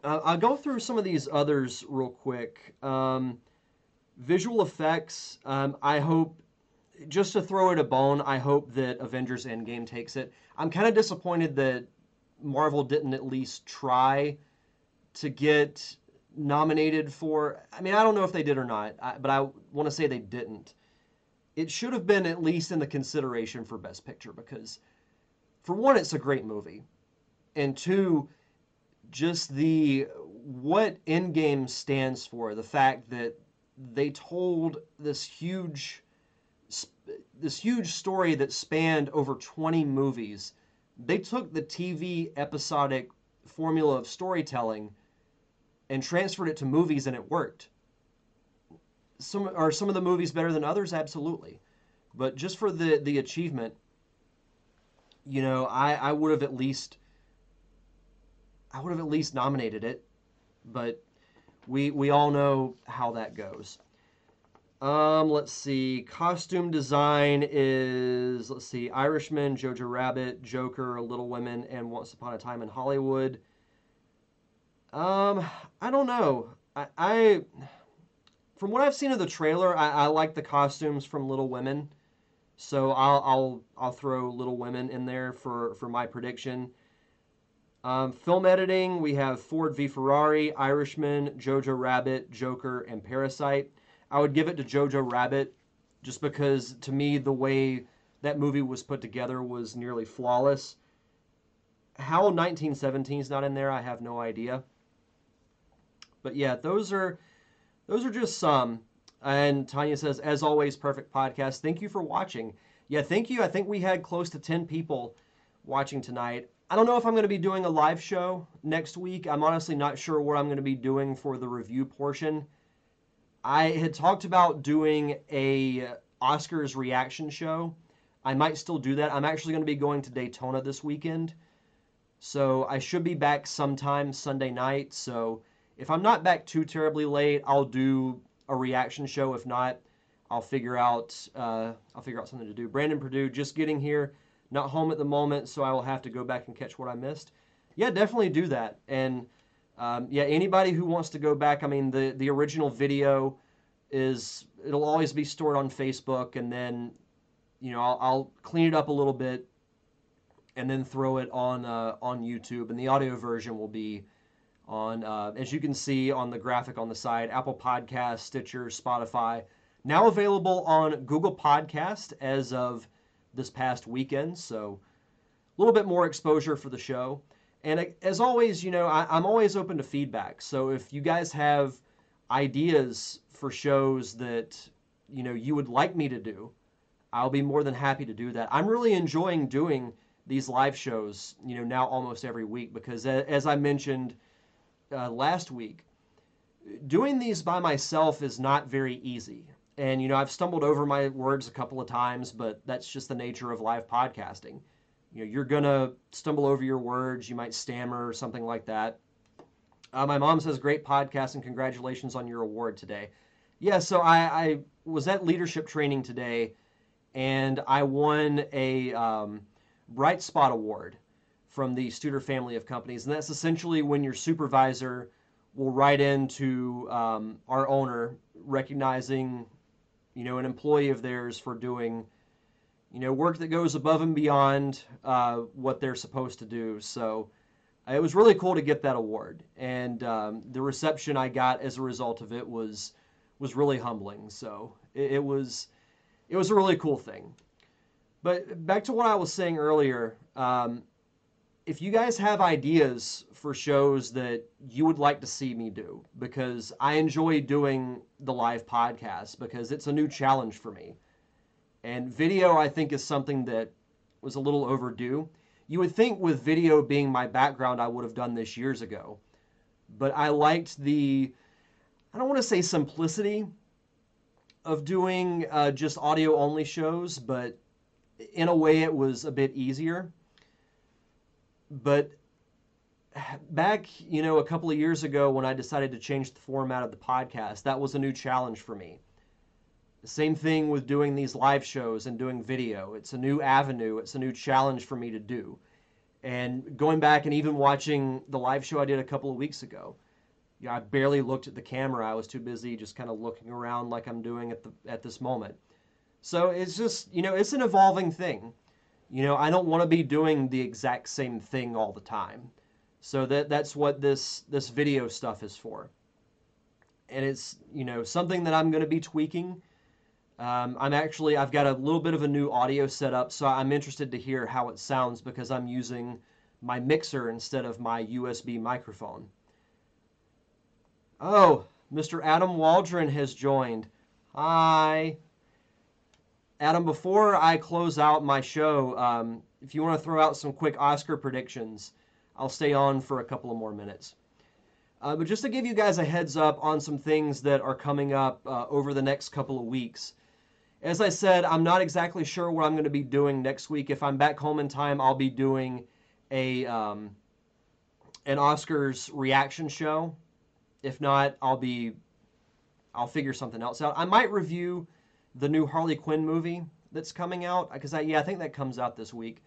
[0.02, 2.74] Uh, I'll go through some of these others real quick.
[2.82, 3.38] Um,
[4.18, 6.36] visual effects, um, I hope,
[7.08, 10.32] just to throw it a bone, I hope that Avengers Endgame takes it.
[10.56, 11.84] I'm kind of disappointed that
[12.42, 14.38] Marvel didn't at least try
[15.14, 15.96] to get
[16.38, 17.66] nominated for.
[17.72, 19.40] I mean, I don't know if they did or not, but I
[19.72, 20.74] want to say they didn't.
[21.56, 24.78] It should have been at least in the consideration for Best Picture because,
[25.64, 26.84] for one, it's a great movie,
[27.56, 28.28] and two,
[29.10, 30.06] just the
[30.44, 33.34] what Endgame stands for, the fact that
[33.92, 36.02] they told this huge
[37.40, 40.52] this huge story that spanned over 20 movies.
[41.06, 43.10] They took the TV episodic
[43.46, 44.90] formula of storytelling
[45.90, 47.68] and transferred it to movies and it worked.
[49.18, 51.60] Some are some of the movies better than others, absolutely,
[52.14, 53.74] but just for the the achievement,
[55.26, 56.98] you know, I I would have at least
[58.72, 60.04] I would have at least nominated it,
[60.64, 61.02] but
[61.66, 63.78] we we all know how that goes.
[64.80, 66.06] Um, let's see.
[66.08, 68.90] Costume design is let's see.
[68.90, 73.40] Irishman, Jojo Rabbit, Joker, Little Women, and Once Upon a Time in Hollywood.
[74.92, 75.44] Um,
[75.82, 76.48] I don't know.
[76.74, 77.44] I, I
[78.56, 81.90] from what I've seen of the trailer, I, I like the costumes from Little Women,
[82.56, 86.70] so I'll I'll I'll throw Little Women in there for for my prediction.
[87.84, 93.70] Um, film editing, we have Ford v Ferrari, Irishman, Jojo Rabbit, Joker, and Parasite.
[94.10, 95.54] I would give it to Jojo Rabbit,
[96.02, 97.84] just because to me the way
[98.22, 100.76] that movie was put together was nearly flawless.
[101.98, 104.64] How 1917 is not in there, I have no idea.
[106.22, 107.18] But yeah, those are
[107.86, 108.80] those are just some.
[109.22, 111.60] And Tanya says, as always, perfect podcast.
[111.60, 112.54] Thank you for watching.
[112.88, 113.42] Yeah, thank you.
[113.42, 115.16] I think we had close to 10 people
[115.64, 116.48] watching tonight.
[116.70, 119.26] I don't know if I'm going to be doing a live show next week.
[119.26, 122.46] I'm honestly not sure what I'm going to be doing for the review portion.
[123.42, 125.88] I had talked about doing a
[126.20, 127.74] Oscars reaction show.
[128.24, 129.12] I might still do that.
[129.12, 131.34] I'm actually going to be going to Daytona this weekend.
[132.18, 134.92] So I should be back sometime Sunday night.
[134.92, 135.42] So
[135.78, 139.34] if I'm not back too terribly late, I'll do a reaction show.
[139.34, 139.78] If not,
[140.30, 142.68] I'll figure out uh, I'll figure out something to do.
[142.68, 144.12] Brandon Purdue just getting here,
[144.50, 146.88] not home at the moment, so I will have to go back and catch what
[146.88, 147.32] I missed.
[147.76, 148.78] Yeah, definitely do that.
[148.88, 149.24] And
[149.78, 153.38] um, yeah, anybody who wants to go back, I mean, the the original video
[153.90, 156.90] is it'll always be stored on Facebook, and then
[157.60, 159.46] you know I'll, I'll clean it up a little bit,
[160.56, 164.02] and then throw it on uh, on YouTube, and the audio version will be
[164.68, 168.66] on, uh, as you can see on the graphic on the side, Apple Podcast, Stitcher,
[168.66, 169.42] Spotify.
[169.84, 172.86] Now available on Google Podcast as of
[173.32, 174.36] this past weekend.
[174.36, 174.78] So
[175.56, 177.22] a little bit more exposure for the show.
[177.64, 180.42] And as always, you know, I, am always open to feedback.
[180.42, 181.74] So if you guys have
[182.30, 184.56] ideas for shows that,
[185.08, 186.50] you know, you would like me to do,
[187.12, 188.48] I'll be more than happy to do that.
[188.52, 189.92] I'm really enjoying doing
[190.26, 194.14] these live shows, you know, now almost every week because as I mentioned
[194.92, 195.84] uh, last week,
[196.86, 199.44] doing these by myself is not very easy.
[199.76, 203.08] And, you know, I've stumbled over my words a couple of times, but that's just
[203.08, 204.60] the nature of live podcasting.
[205.12, 208.66] You know, you're going to stumble over your words, you might stammer or something like
[208.66, 208.98] that.
[209.92, 213.10] Uh, my mom says, great podcast and congratulations on your award today.
[213.60, 216.52] Yeah, so I, I was at leadership training today
[217.14, 219.40] and I won a um,
[219.88, 220.96] Bright Spot Award
[221.58, 223.04] from the Studer family of companies.
[223.04, 225.10] And that's essentially when your supervisor
[225.56, 229.44] will write into um, our owner recognizing,
[230.14, 232.06] you know, an employee of theirs for doing,
[232.92, 236.78] you know, work that goes above and beyond uh, what they're supposed to do.
[236.78, 237.28] So
[237.88, 239.42] uh, it was really cool to get that award.
[239.56, 242.92] And um, the reception I got as a result of it was
[243.40, 244.30] was really humbling.
[244.30, 245.66] So it, it was
[246.28, 247.34] it was a really cool thing.
[248.22, 250.84] But back to what I was saying earlier, um,
[251.68, 256.02] if you guys have ideas for shows that you would like to see me do,
[256.18, 260.94] because I enjoy doing the live podcast because it's a new challenge for me.
[261.84, 263.70] And video, I think, is something that
[264.22, 265.28] was a little overdue.
[265.66, 269.18] You would think with video being my background, I would have done this years ago.
[269.98, 271.30] But I liked the,
[272.14, 273.46] I don't want to say simplicity
[274.64, 277.58] of doing uh, just audio only shows, but
[278.32, 280.10] in a way it was a bit easier.
[281.70, 282.10] But
[283.50, 286.82] back, you know, a couple of years ago when I decided to change the format
[286.82, 289.00] of the podcast, that was a new challenge for me.
[290.04, 292.94] Same thing with doing these live shows and doing video.
[292.94, 295.58] It's a new avenue, it's a new challenge for me to do.
[296.22, 299.62] And going back and even watching the live show I did a couple of weeks
[299.62, 299.96] ago,
[300.60, 302.08] know, I barely looked at the camera.
[302.10, 305.02] I was too busy just kind of looking around like I'm doing at the at
[305.02, 305.54] this moment.
[306.20, 308.52] So it's just, you know, it's an evolving thing.
[309.10, 312.50] You know, I don't want to be doing the exact same thing all the time.
[313.00, 315.90] So that that's what this this video stuff is for.
[317.08, 319.62] And it's, you know, something that I'm going to be tweaking.
[320.38, 323.72] Um, I'm actually, I've got a little bit of a new audio setup, so I'm
[323.72, 326.20] interested to hear how it sounds because I'm using
[326.60, 329.28] my mixer instead of my USB microphone.
[331.20, 332.22] Oh, Mr.
[332.22, 333.88] Adam Waldron has joined.
[334.34, 335.16] Hi.
[336.60, 340.52] Adam, before I close out my show, um, if you want to throw out some
[340.52, 341.92] quick Oscar predictions,
[342.36, 344.14] I'll stay on for a couple of more minutes.
[345.00, 347.74] Uh, but just to give you guys a heads up on some things that are
[347.74, 350.14] coming up uh, over the next couple of weeks.
[350.82, 353.90] As I said, I'm not exactly sure what I'm going to be doing next week.
[353.90, 355.84] If I'm back home in time, I'll be doing
[356.30, 357.10] a um,
[358.26, 360.14] an Oscars reaction show
[360.82, 361.92] if not, I'll be
[362.94, 363.94] I'll figure something else out.
[363.96, 364.86] I might review
[365.34, 366.62] the new Harley Quinn movie
[366.92, 369.42] that's coming out because I yeah, I think that comes out this week.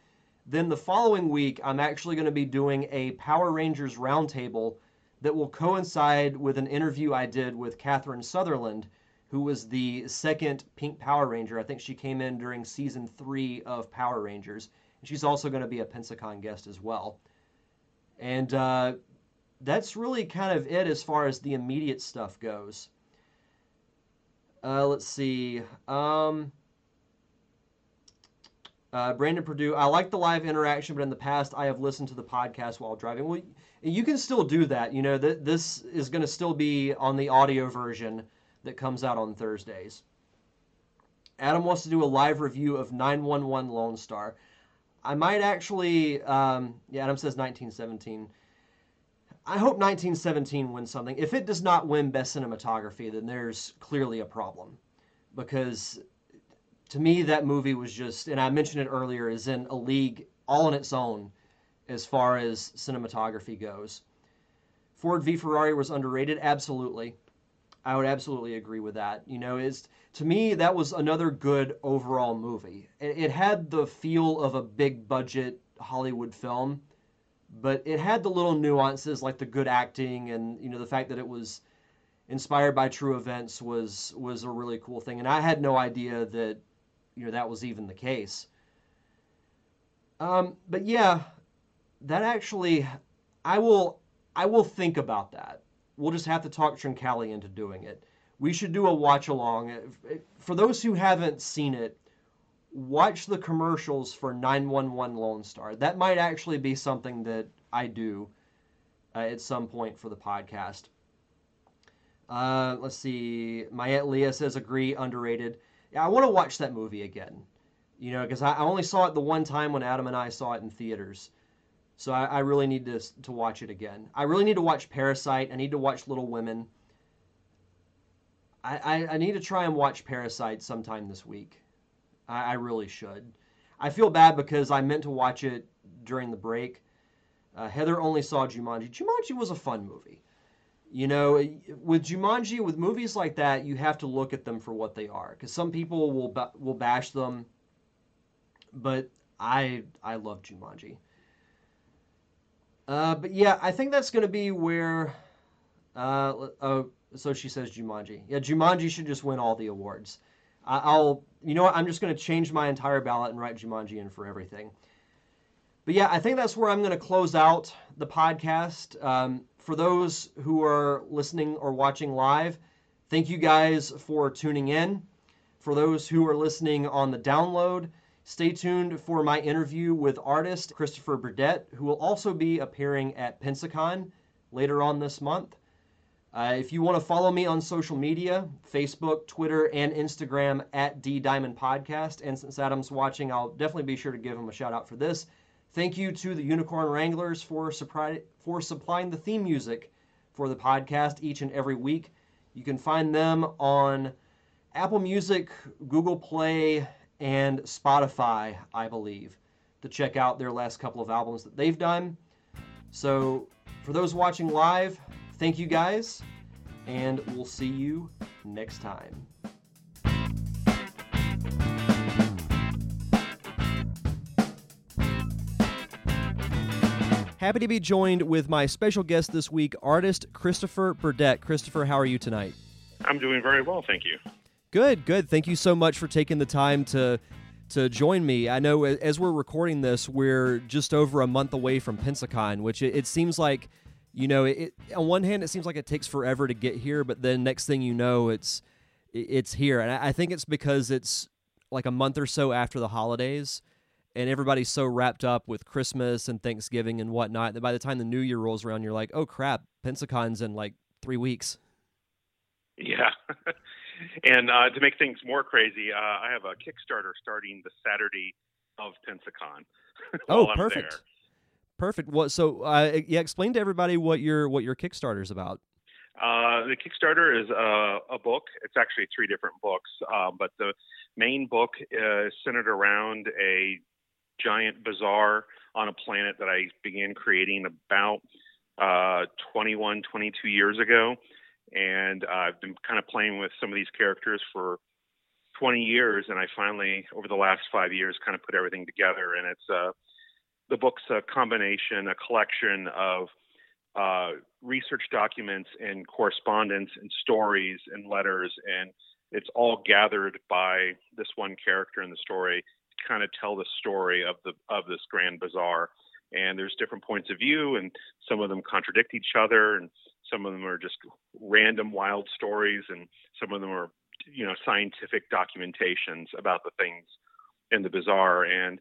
[0.45, 4.75] Then the following week, I'm actually going to be doing a Power Rangers roundtable
[5.21, 8.87] that will coincide with an interview I did with Catherine Sutherland,
[9.29, 11.59] who was the second Pink Power Ranger.
[11.59, 14.69] I think she came in during season three of Power Rangers.
[15.03, 17.19] She's also going to be a Pensacon guest as well.
[18.19, 18.93] And uh,
[19.61, 22.89] that's really kind of it as far as the immediate stuff goes.
[24.63, 25.61] Uh, let's see.
[25.87, 26.51] Um,
[28.93, 32.09] uh, Brandon Purdue, I like the live interaction, but in the past I have listened
[32.09, 33.25] to the podcast while driving.
[33.25, 33.41] Well,
[33.81, 34.93] you can still do that.
[34.93, 38.23] You know, th- this is going to still be on the audio version
[38.63, 40.03] that comes out on Thursdays.
[41.39, 44.35] Adam wants to do a live review of 911 Lone Star.
[45.03, 48.27] I might actually, um, yeah, Adam says 1917.
[49.45, 51.17] I hope 1917 wins something.
[51.17, 54.77] If it does not win Best Cinematography, then there's clearly a problem.
[55.35, 55.99] Because
[56.89, 60.27] to me, that movie was just, and I mentioned it earlier, is in a league
[60.47, 61.31] all on its own
[61.89, 64.01] as far as cinematography goes.
[64.93, 67.15] Ford v Ferrari was underrated, absolutely.
[67.83, 69.23] I would absolutely agree with that.
[69.25, 72.89] You know, is to me that was another good overall movie.
[72.99, 76.81] It, it had the feel of a big budget Hollywood film
[77.59, 81.09] but it had the little nuances like the good acting and you know the fact
[81.09, 81.61] that it was
[82.29, 85.19] inspired by true events was was a really cool thing.
[85.19, 86.57] And i had no idea that
[87.15, 88.47] you know that was even the case.
[90.19, 91.21] Um, but yeah
[92.01, 92.87] that actually
[93.45, 93.99] i will
[94.35, 95.61] i will think about that.
[95.97, 98.03] We'll just have to talk trincali into doing it.
[98.39, 99.73] We should do a watch along
[100.39, 101.97] for those who haven't seen it
[102.71, 105.75] watch the commercials for 911 Lone Star.
[105.75, 108.29] That might actually be something that I do
[109.15, 110.83] uh, at some point for the podcast.
[112.29, 113.65] Uh, let's see.
[113.71, 115.59] My Aunt Leah says, agree, underrated.
[115.91, 117.43] Yeah, I want to watch that movie again.
[117.99, 120.53] You know, because I only saw it the one time when Adam and I saw
[120.53, 121.29] it in theaters.
[121.97, 124.09] So I, I, really need to to watch it again.
[124.15, 125.51] I really need to watch Parasite.
[125.53, 126.65] I need to watch Little Women.
[128.63, 131.60] I, I, I need to try and watch Parasite sometime this week.
[132.31, 133.31] I, I, really should.
[133.79, 135.65] I feel bad because I meant to watch it
[136.05, 136.81] during the break.
[137.55, 138.89] Uh, Heather only saw Jumanji.
[138.89, 140.21] Jumanji was a fun movie.
[140.93, 141.35] You know,
[141.83, 145.07] with Jumanji, with movies like that, you have to look at them for what they
[145.07, 145.31] are.
[145.31, 147.45] Because some people will will bash them,
[148.73, 149.09] but
[149.39, 150.97] I I love Jumanji.
[152.87, 155.13] Uh, but yeah, I think that's going to be where.
[155.95, 158.21] Uh, oh, so she says Jumanji.
[158.27, 160.19] Yeah, Jumanji should just win all the awards.
[160.65, 161.75] I'll, you know what?
[161.75, 164.71] I'm just going to change my entire ballot and write Jumanji in for everything.
[165.85, 169.03] But yeah, I think that's where I'm going to close out the podcast.
[169.03, 172.57] Um, for those who are listening or watching live,
[173.09, 175.01] thank you guys for tuning in.
[175.59, 177.89] For those who are listening on the download,
[178.23, 183.41] Stay tuned for my interview with artist Christopher Burdett, who will also be appearing at
[183.41, 184.11] Pensacon
[184.51, 185.57] later on this month.
[186.33, 191.01] Uh, if you want to follow me on social media, Facebook, Twitter, and Instagram at
[191.01, 194.53] D Diamond Podcast, and since Adam's watching, I'll definitely be sure to give him a
[194.53, 195.25] shout out for this.
[195.73, 199.91] Thank you to the Unicorn Wranglers for, for supplying the theme music
[200.33, 202.11] for the podcast each and every week.
[202.53, 204.13] You can find them on
[204.73, 205.49] Apple Music,
[205.89, 206.87] Google Play,
[207.19, 209.37] and Spotify, I believe,
[209.81, 212.15] to check out their last couple of albums that they've done.
[212.91, 213.47] So,
[213.83, 214.99] for those watching live,
[215.41, 216.21] thank you guys,
[216.85, 218.07] and we'll see you
[218.45, 219.25] next time.
[227.37, 231.41] Happy to be joined with my special guest this week, artist Christopher Burdett.
[231.41, 232.53] Christopher, how are you tonight?
[233.05, 234.19] I'm doing very well, thank you.
[234.69, 235.27] Good, good.
[235.27, 237.19] Thank you so much for taking the time to
[237.69, 238.47] to join me.
[238.47, 242.81] I know as we're recording this, we're just over a month away from Pensacon, which
[242.81, 243.69] it, it seems like,
[244.13, 247.03] you know, it, on one hand, it seems like it takes forever to get here,
[247.03, 248.61] but then next thing you know, it's
[249.13, 251.27] it's here, and I think it's because it's
[251.69, 253.61] like a month or so after the holidays,
[254.15, 257.97] and everybody's so wrapped up with Christmas and Thanksgiving and whatnot that by the time
[257.97, 261.57] the New Year rolls around, you're like, oh crap, Pensacon's in like three weeks.
[262.77, 263.09] Yeah.
[264.23, 268.33] and uh, to make things more crazy, uh, I have a Kickstarter starting the Saturday
[268.79, 269.65] of Pensacon.
[270.29, 271.01] oh, perfect.
[271.81, 272.09] Perfect.
[272.09, 272.31] What?
[272.31, 275.59] So, uh, yeah, explain to everybody what your what your Kickstarter is about.
[276.15, 278.43] Uh, the Kickstarter is a, a, book.
[278.63, 280.73] It's actually three different books, uh, but the
[281.17, 283.79] main book is centered around a
[284.43, 288.19] giant bazaar on a planet that I began creating about
[288.77, 291.15] uh, 21, 22 years ago
[291.73, 294.77] and uh, I've been kind of playing with some of these characters for
[295.59, 299.35] 20 years, and I finally, over the last five years, kind of put everything together.
[299.37, 299.91] And it's uh,
[300.71, 303.27] the book's a combination, a collection of
[303.95, 304.31] uh,
[304.63, 308.89] research documents and correspondence and stories and letters, and
[309.33, 313.65] it's all gathered by this one character in the story to kind of tell the
[313.79, 315.89] story of the of this grand bazaar.
[316.33, 317.91] And there's different points of view, and
[318.29, 319.89] some of them contradict each other, and
[320.31, 320.95] some of them are just
[321.41, 323.89] random wild stories, and some of them are,
[324.33, 327.03] you know, scientific documentations about the things
[327.71, 328.45] in the bazaar.
[328.45, 328.79] And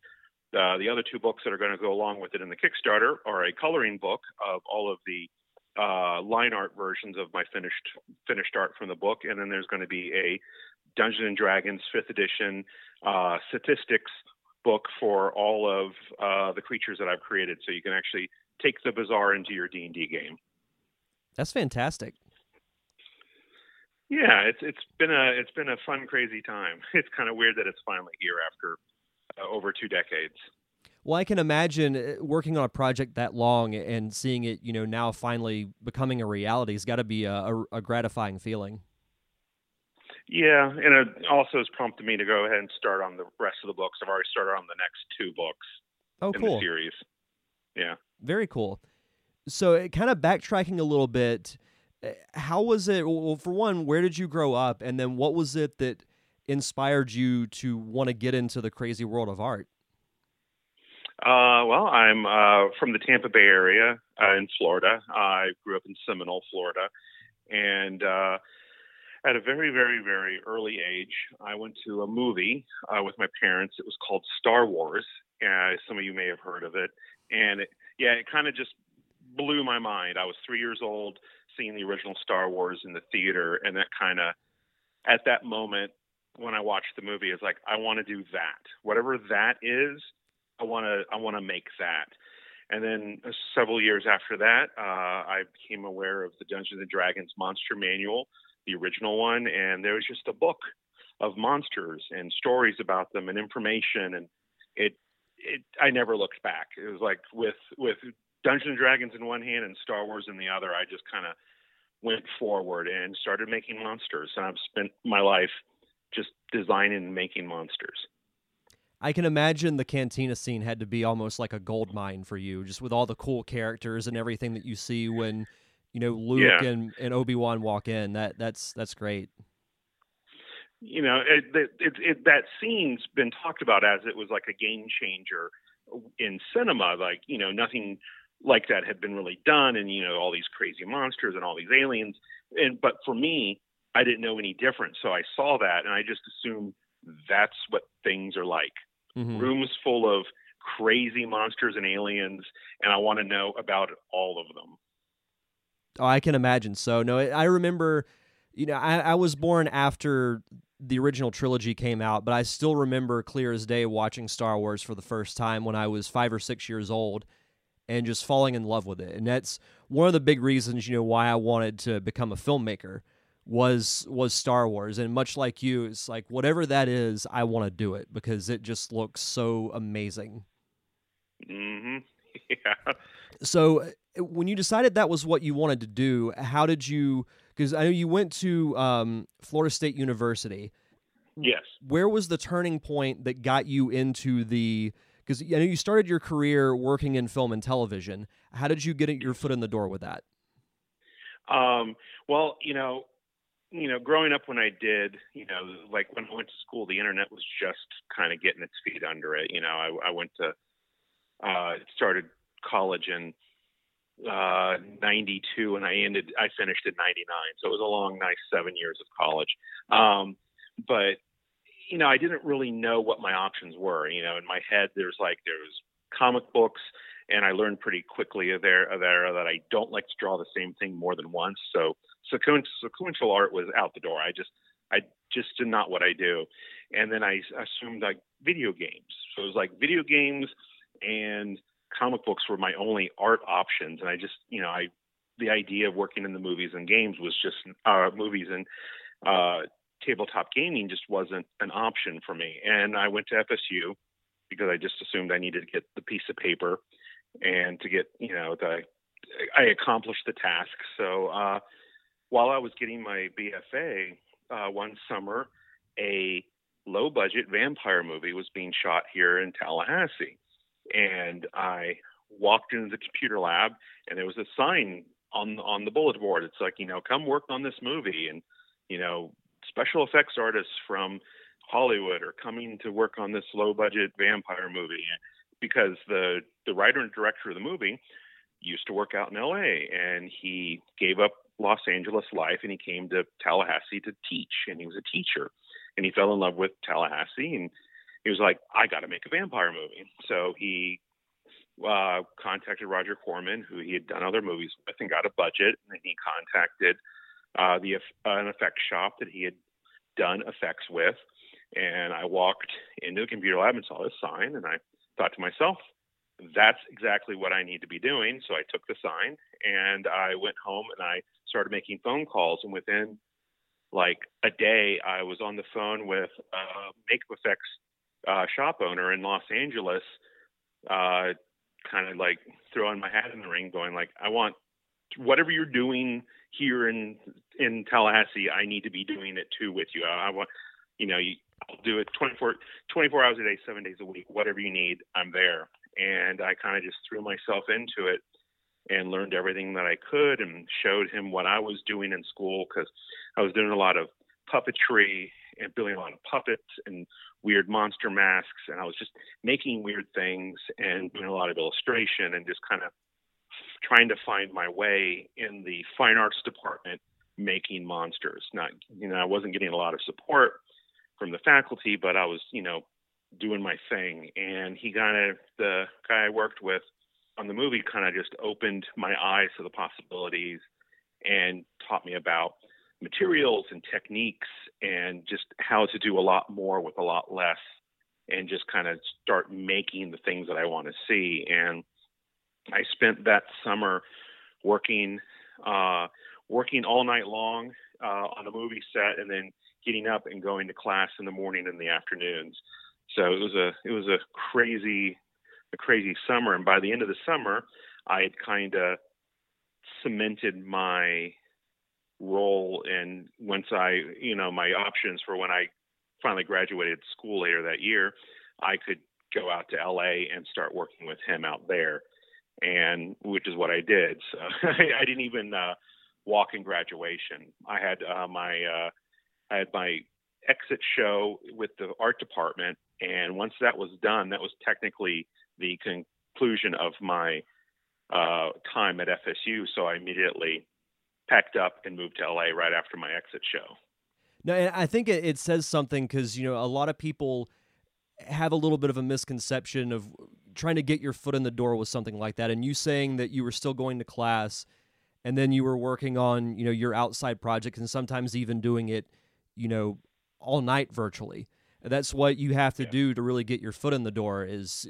[0.57, 2.57] uh, the other two books that are going to go along with it in the
[2.57, 5.29] Kickstarter are a coloring book of all of the
[5.79, 7.89] uh, line art versions of my finished
[8.27, 10.41] finished art from the book, and then there's going to be a
[10.97, 12.65] Dungeons and Dragons fifth edition
[13.07, 14.11] uh, statistics
[14.65, 18.29] book for all of uh, the creatures that I've created, so you can actually
[18.61, 20.37] take the bazaar into your D and D game.
[21.37, 22.15] That's fantastic.
[24.11, 26.81] Yeah, it's it's been a it's been a fun, crazy time.
[26.95, 28.77] It's kind of weird that it's finally here after
[29.39, 30.35] uh, over two decades.
[31.03, 34.73] Well, I can imagine uh, working on a project that long and seeing it, you
[34.73, 38.81] know, now finally becoming a reality has got to be a, a, a, gratifying feeling.
[40.29, 43.57] Yeah, and it also has prompted me to go ahead and start on the rest
[43.65, 43.99] of the books.
[44.03, 45.67] I've already started on the next two books
[46.23, 46.61] oh, in cool.
[46.61, 46.93] the series.
[47.75, 47.95] Yeah.
[48.23, 48.81] Very cool
[49.49, 51.57] so uh, kind of backtracking a little bit
[52.05, 55.35] uh, how was it well for one where did you grow up and then what
[55.35, 56.05] was it that
[56.51, 59.67] inspired you to want to get into the crazy world of art?
[61.25, 65.01] Uh, well i'm uh, from the tampa bay area uh, in florida.
[65.09, 66.89] I grew up in seminole florida.
[67.51, 68.39] And uh,
[69.27, 72.65] at a very very very early age i went to a movie
[73.03, 73.77] with my parents.
[73.79, 75.07] It was called star wars.
[75.87, 76.91] Some of you may have heard of it.
[77.31, 78.71] And it, yeah it kind of just
[79.37, 80.19] blew my mind.
[80.19, 81.19] I was three years old
[81.57, 84.35] seeing the original Star Wars in the theater, and that kind of,
[85.07, 85.93] at that moment,
[86.37, 88.63] when I watched the movie is like I want to do that.
[88.83, 90.01] Whatever that is,
[90.61, 92.09] I want to I want to make that.
[92.71, 96.89] And then uh, several years after that, uh, I became aware of the Dungeons and
[96.89, 98.29] Dragons Monster Manual,
[98.67, 100.59] the original one, and there was just a book
[101.21, 104.29] of monsters and stories about them and information, and
[104.77, 104.95] it
[105.39, 106.69] it I never looked back.
[106.79, 107.97] It was like with with
[108.45, 110.69] Dungeons and Dragons in one hand and Star Wars in the other.
[110.69, 111.35] I just kind of
[112.03, 115.51] went forward and started making monsters, and I've spent my life
[116.15, 118.07] just designing and making monsters.
[119.01, 122.37] I can imagine the cantina scene had to be almost like a gold mine for
[122.37, 125.47] you, just with all the cool characters and everything that you see when,
[125.93, 126.69] you know, Luke yeah.
[126.69, 128.13] and, and Obi Wan walk in.
[128.13, 129.31] That that's that's great.
[130.83, 134.53] You know, it, it, it, that scene's been talked about as it was like a
[134.53, 135.51] game changer
[136.19, 136.97] in cinema.
[136.99, 137.99] Like, you know, nothing
[138.43, 141.57] like that had been really done, and you know, all these crazy monsters and all
[141.57, 142.17] these aliens.
[142.53, 143.61] And but for me,
[143.95, 146.75] I didn't know any different, so I saw that and I just assumed
[147.29, 148.73] that's what things are like
[149.17, 149.39] mm-hmm.
[149.39, 150.27] rooms full of
[150.77, 152.45] crazy monsters and aliens,
[152.83, 154.77] and I want to know about all of them.
[155.99, 156.75] Oh, I can imagine.
[156.75, 158.07] So no, I remember,
[158.53, 160.43] you know, I, I was born after
[160.79, 164.83] the original trilogy came out, but I still remember clear as day watching Star Wars
[164.83, 167.27] for the first time when I was five or six years old
[167.89, 169.15] and just falling in love with it.
[169.15, 172.37] And that's one of the big reasons, you know, why I wanted to become a
[172.37, 173.01] filmmaker
[173.47, 177.67] was was Star Wars and much like you it's like whatever that is I want
[177.67, 180.45] to do it because it just looks so amazing.
[181.49, 182.05] Mhm.
[182.49, 182.93] Yeah.
[183.43, 187.27] So uh, when you decided that was what you wanted to do, how did you
[187.57, 190.71] cuz I know you went to um, Florida State University.
[191.37, 191.63] Yes.
[191.87, 194.93] Where was the turning point that got you into the
[195.27, 198.29] cuz I know you started your career working in film and television.
[198.53, 200.23] How did you get your foot in the door with that?
[201.49, 201.97] Um,
[202.29, 203.07] well, you know,
[203.71, 205.63] you know, growing up when I did, you know,
[205.93, 209.03] like when I went to school, the internet was just kind of getting its feet
[209.09, 209.51] under it.
[209.51, 210.53] You know, I, I went to,
[211.47, 212.27] uh, started
[212.69, 213.33] college in
[214.29, 217.27] uh, 92 and I ended, I finished at 99.
[217.63, 219.49] So it was a long, nice seven years of college.
[219.91, 220.37] Um,
[220.89, 221.23] but,
[221.89, 224.09] you know, I didn't really know what my options were.
[224.09, 225.83] You know, in my head, there's like, there's
[226.17, 226.81] comic books,
[227.29, 230.75] and I learned pretty quickly there, there that I don't like to draw the same
[230.75, 231.59] thing more than once.
[231.75, 231.97] So
[232.31, 234.19] sequential art was out the door.
[234.19, 234.51] I just
[234.93, 234.99] I
[235.33, 236.47] just did not what I do.
[236.93, 239.13] And then I assumed like video games.
[239.35, 240.47] So it was like video games
[241.03, 241.59] and
[241.97, 244.01] comic books were my only art options.
[244.01, 244.89] And I just, you know, I
[245.39, 247.57] the idea of working in the movies and games was just
[247.87, 248.67] uh, movies and
[249.27, 249.67] uh,
[250.05, 252.57] tabletop gaming just wasn't an option for me.
[252.65, 253.95] And I went to FSU
[254.51, 256.81] because I just assumed I needed to get the piece of paper
[257.41, 258.81] and to get, you know, the
[259.57, 260.71] I accomplished the task.
[260.99, 261.61] So uh,
[262.31, 264.17] while I was getting my BFA
[264.51, 265.49] uh, one summer,
[265.99, 266.45] a
[266.87, 270.39] low budget vampire movie was being shot here in Tallahassee.
[270.95, 271.97] And I
[272.31, 273.73] walked into the computer lab
[274.09, 276.45] and there was a sign on on the bulletin board.
[276.45, 278.43] It's like, you know, come work on this movie and,
[278.89, 279.33] you know,
[279.69, 281.21] special effects artists from
[281.69, 285.05] Hollywood are coming to work on this low budget vampire movie
[285.61, 288.01] because the the writer and director of the movie
[288.61, 292.79] used to work out in LA and he gave up Los Angeles life and he
[292.79, 295.51] came to Tallahassee to teach and he was a teacher
[295.97, 297.71] and he fell in love with Tallahassee and
[298.25, 301.01] he was like I got to make a vampire movie so he
[301.87, 305.77] uh, contacted Roger Corman who he had done other movies with and got a budget
[305.85, 306.97] and then he contacted
[307.59, 309.55] uh, the uh, an effects shop that he had
[310.17, 311.17] done effects with
[311.77, 314.77] and I walked into the computer lab and saw this sign and I
[315.19, 315.77] thought to myself
[316.55, 318.41] that's exactly what I need to be doing.
[318.47, 321.21] So I took the sign and I went home and I
[321.51, 322.61] started making phone calls.
[322.65, 323.19] And within
[323.93, 327.69] like a day, I was on the phone with a makeup effects
[328.27, 330.03] uh, shop owner in Los Angeles,
[330.89, 331.35] uh,
[331.91, 332.39] kind of like
[332.73, 334.55] throwing my hat in the ring, going like, I want
[335.17, 336.23] whatever you're doing
[336.53, 337.17] here in
[337.59, 340.05] in Tallahassee, I need to be doing it too with you.
[340.05, 340.49] I, I want,
[340.99, 341.35] you know, you,
[341.69, 342.55] I'll do it 24,
[342.93, 346.55] 24 hours a day, seven days a week, whatever you need, I'm there and I
[346.55, 348.21] kind of just threw myself into it
[348.89, 352.65] and learned everything that I could and showed him what I was doing in school
[352.69, 352.89] because
[353.37, 354.09] I was doing a lot of
[354.53, 357.07] puppetry and building a lot of puppets and
[357.43, 359.11] weird monster masks and I was just
[359.45, 362.91] making weird things and doing a lot of illustration and just kind of
[363.83, 367.01] trying to find my way in the fine arts department
[367.39, 370.61] making monsters not you know I wasn't getting a lot of support
[371.19, 372.83] from the faculty but I was you know
[373.39, 374.31] doing my thing.
[374.37, 376.83] And he kind of, the guy I worked with
[377.39, 380.61] on the movie kind of just opened my eyes to the possibilities
[381.25, 382.55] and taught me about
[383.03, 384.49] materials and techniques
[384.83, 387.59] and just how to do a lot more with a lot less
[388.29, 391.45] and just kind of start making the things that I want to see.
[391.49, 391.83] And
[392.73, 394.03] I spent that summer
[394.65, 395.19] working
[395.67, 396.07] uh,
[396.49, 397.73] working all night long
[398.03, 399.53] uh, on a movie set, and then
[399.85, 402.57] getting up and going to class in the morning and the afternoons.
[403.17, 404.19] So it was a it was a
[404.53, 405.17] crazy
[405.73, 406.55] a crazy summer.
[406.55, 407.65] And by the end of the summer,
[408.07, 408.99] I had kind of
[410.03, 411.33] cemented my
[412.19, 415.67] role and once I, you know, my options for when I
[416.23, 418.13] finally graduated school later that year,
[418.63, 418.99] I could
[419.35, 422.03] go out to LA and start working with him out there.
[422.63, 424.19] And which is what I did.
[424.33, 424.69] So I,
[425.01, 425.75] I didn't even uh,
[426.27, 427.53] walk in graduation.
[427.67, 428.91] I had uh, my uh,
[429.51, 429.99] I had my
[430.49, 435.27] exit show with the art department, and once that was done, that was technically
[435.61, 437.41] the conclusion of my
[438.13, 439.65] uh, time at FSU.
[439.75, 440.67] So I immediately
[441.29, 443.77] packed up and moved to LA right after my exit show.
[444.45, 447.49] No, and I think it, it says something because you know a lot of people
[448.27, 450.09] have a little bit of a misconception of
[450.55, 453.17] trying to get your foot in the door with something like that, and you saying
[453.17, 454.67] that you were still going to class,
[455.25, 458.89] and then you were working on you know your outside projects, and sometimes even doing
[458.89, 459.07] it,
[459.57, 459.99] you know,
[460.41, 461.49] all night virtually.
[461.83, 462.91] That's what you have to yeah.
[462.91, 464.45] do to really get your foot in the door.
[464.45, 464.87] Is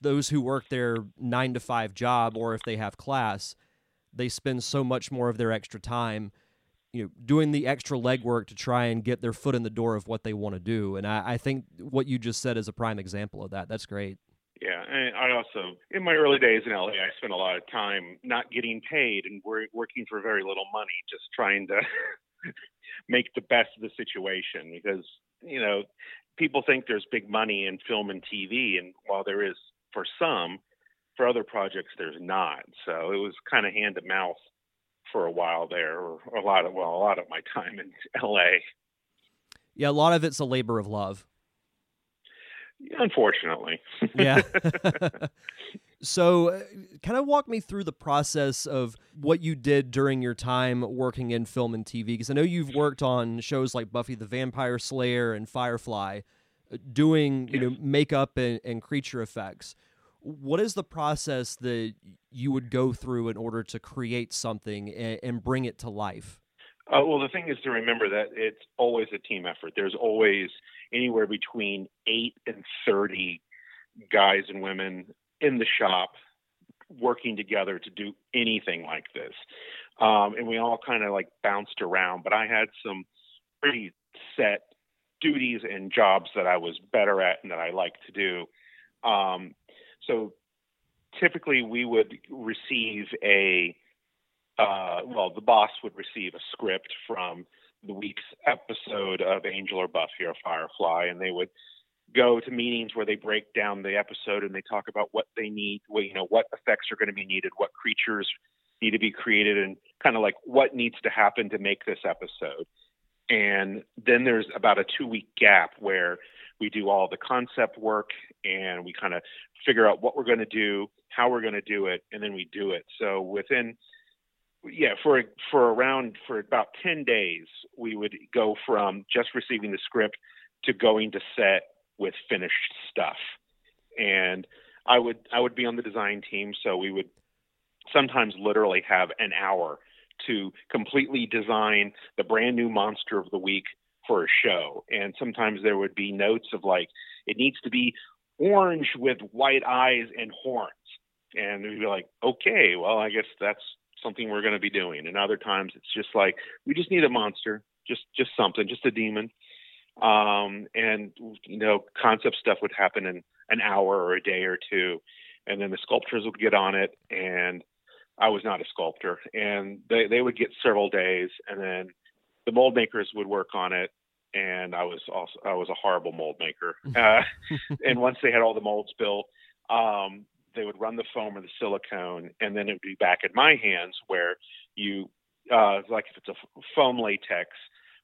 [0.00, 3.54] those who work their nine to five job, or if they have class,
[4.12, 6.32] they spend so much more of their extra time
[6.92, 9.96] you know doing the extra legwork to try and get their foot in the door
[9.96, 10.96] of what they want to do.
[10.96, 13.68] And I, I, think what you just said is a prime example of that.
[13.68, 14.16] That's great.
[14.62, 17.62] Yeah and i also in my early days in la i spent a lot of
[17.70, 21.80] time not getting paid and working for very little money just trying to
[23.08, 25.04] make the best of the situation because
[25.42, 25.82] you know
[26.38, 29.56] people think there's big money in film and tv and while there is
[29.96, 30.58] for some
[31.16, 34.36] for other projects there's not so it was kind of hand to mouth
[35.12, 37.90] for a while there, or a lot of well, a lot of my time in
[38.22, 38.62] L.A.
[39.74, 41.24] Yeah, a lot of it's a labor of love.
[42.98, 43.80] Unfortunately.
[44.14, 44.42] yeah.
[46.02, 46.60] so, uh,
[47.02, 51.30] kind of walk me through the process of what you did during your time working
[51.30, 54.78] in film and TV, because I know you've worked on shows like Buffy the Vampire
[54.78, 56.20] Slayer and Firefly,
[56.72, 59.74] uh, doing you know makeup and, and creature effects
[60.26, 61.94] what is the process that
[62.30, 66.40] you would go through in order to create something and, and bring it to life?
[66.92, 69.72] Uh, well, the thing is to remember that it's always a team effort.
[69.76, 70.50] There's always
[70.92, 73.40] anywhere between eight and 30
[74.10, 75.06] guys and women
[75.40, 76.10] in the shop
[77.00, 79.32] working together to do anything like this.
[80.00, 83.04] Um, and we all kind of like bounced around, but I had some
[83.60, 83.92] pretty
[84.36, 84.62] set
[85.20, 89.08] duties and jobs that I was better at and that I like to do.
[89.08, 89.54] Um,
[90.06, 90.32] so
[91.20, 93.76] typically we would receive a
[94.58, 97.44] uh, well, the boss would receive a script from
[97.86, 101.50] the week's episode of Angel or Buffy or Firefly, and they would
[102.14, 105.50] go to meetings where they break down the episode and they talk about what they
[105.50, 108.28] need, what, you know, what effects are going to be needed, what creatures
[108.80, 111.98] need to be created, and kind of like what needs to happen to make this
[112.04, 112.66] episode.
[113.28, 116.18] And then there's about a two week gap where
[116.60, 118.10] we do all the concept work
[118.44, 119.22] and we kind of
[119.64, 122.32] figure out what we're going to do, how we're going to do it, and then
[122.32, 122.84] we do it.
[123.00, 123.76] So within
[124.64, 127.46] yeah, for for around for about 10 days,
[127.76, 130.16] we would go from just receiving the script
[130.64, 131.62] to going to set
[131.98, 133.16] with finished stuff.
[133.98, 134.46] And
[134.86, 137.08] I would I would be on the design team, so we would
[137.92, 139.78] sometimes literally have an hour
[140.26, 143.64] to completely design the brand new monster of the week
[144.06, 144.84] for a show.
[144.90, 146.88] And sometimes there would be notes of like,
[147.26, 147.94] it needs to be
[148.38, 150.72] orange with white eyes and horns.
[151.34, 153.62] And we'd be like, okay, well, I guess that's
[154.02, 155.06] something we're going to be doing.
[155.06, 156.36] And other times it's just like,
[156.66, 159.30] we just need a monster, just, just something, just a demon.
[160.00, 161.12] Um, and,
[161.44, 165.00] you know, concept stuff would happen in an hour or a day or two.
[165.46, 166.90] And then the sculptors would get on it.
[167.10, 167.62] And
[168.18, 169.18] I was not a sculptor.
[169.32, 171.30] And they, they would get several days.
[171.48, 171.88] And then
[172.46, 173.90] the mold makers would work on it
[174.34, 176.76] and I was also I was a horrible mold maker.
[176.94, 177.22] Uh,
[177.84, 179.26] and once they had all the molds built,
[179.70, 183.20] um, they would run the foam or the silicone, and then it would be back
[183.24, 184.36] in my hands where
[184.74, 185.10] you
[185.52, 187.50] uh, like if it's a foam latex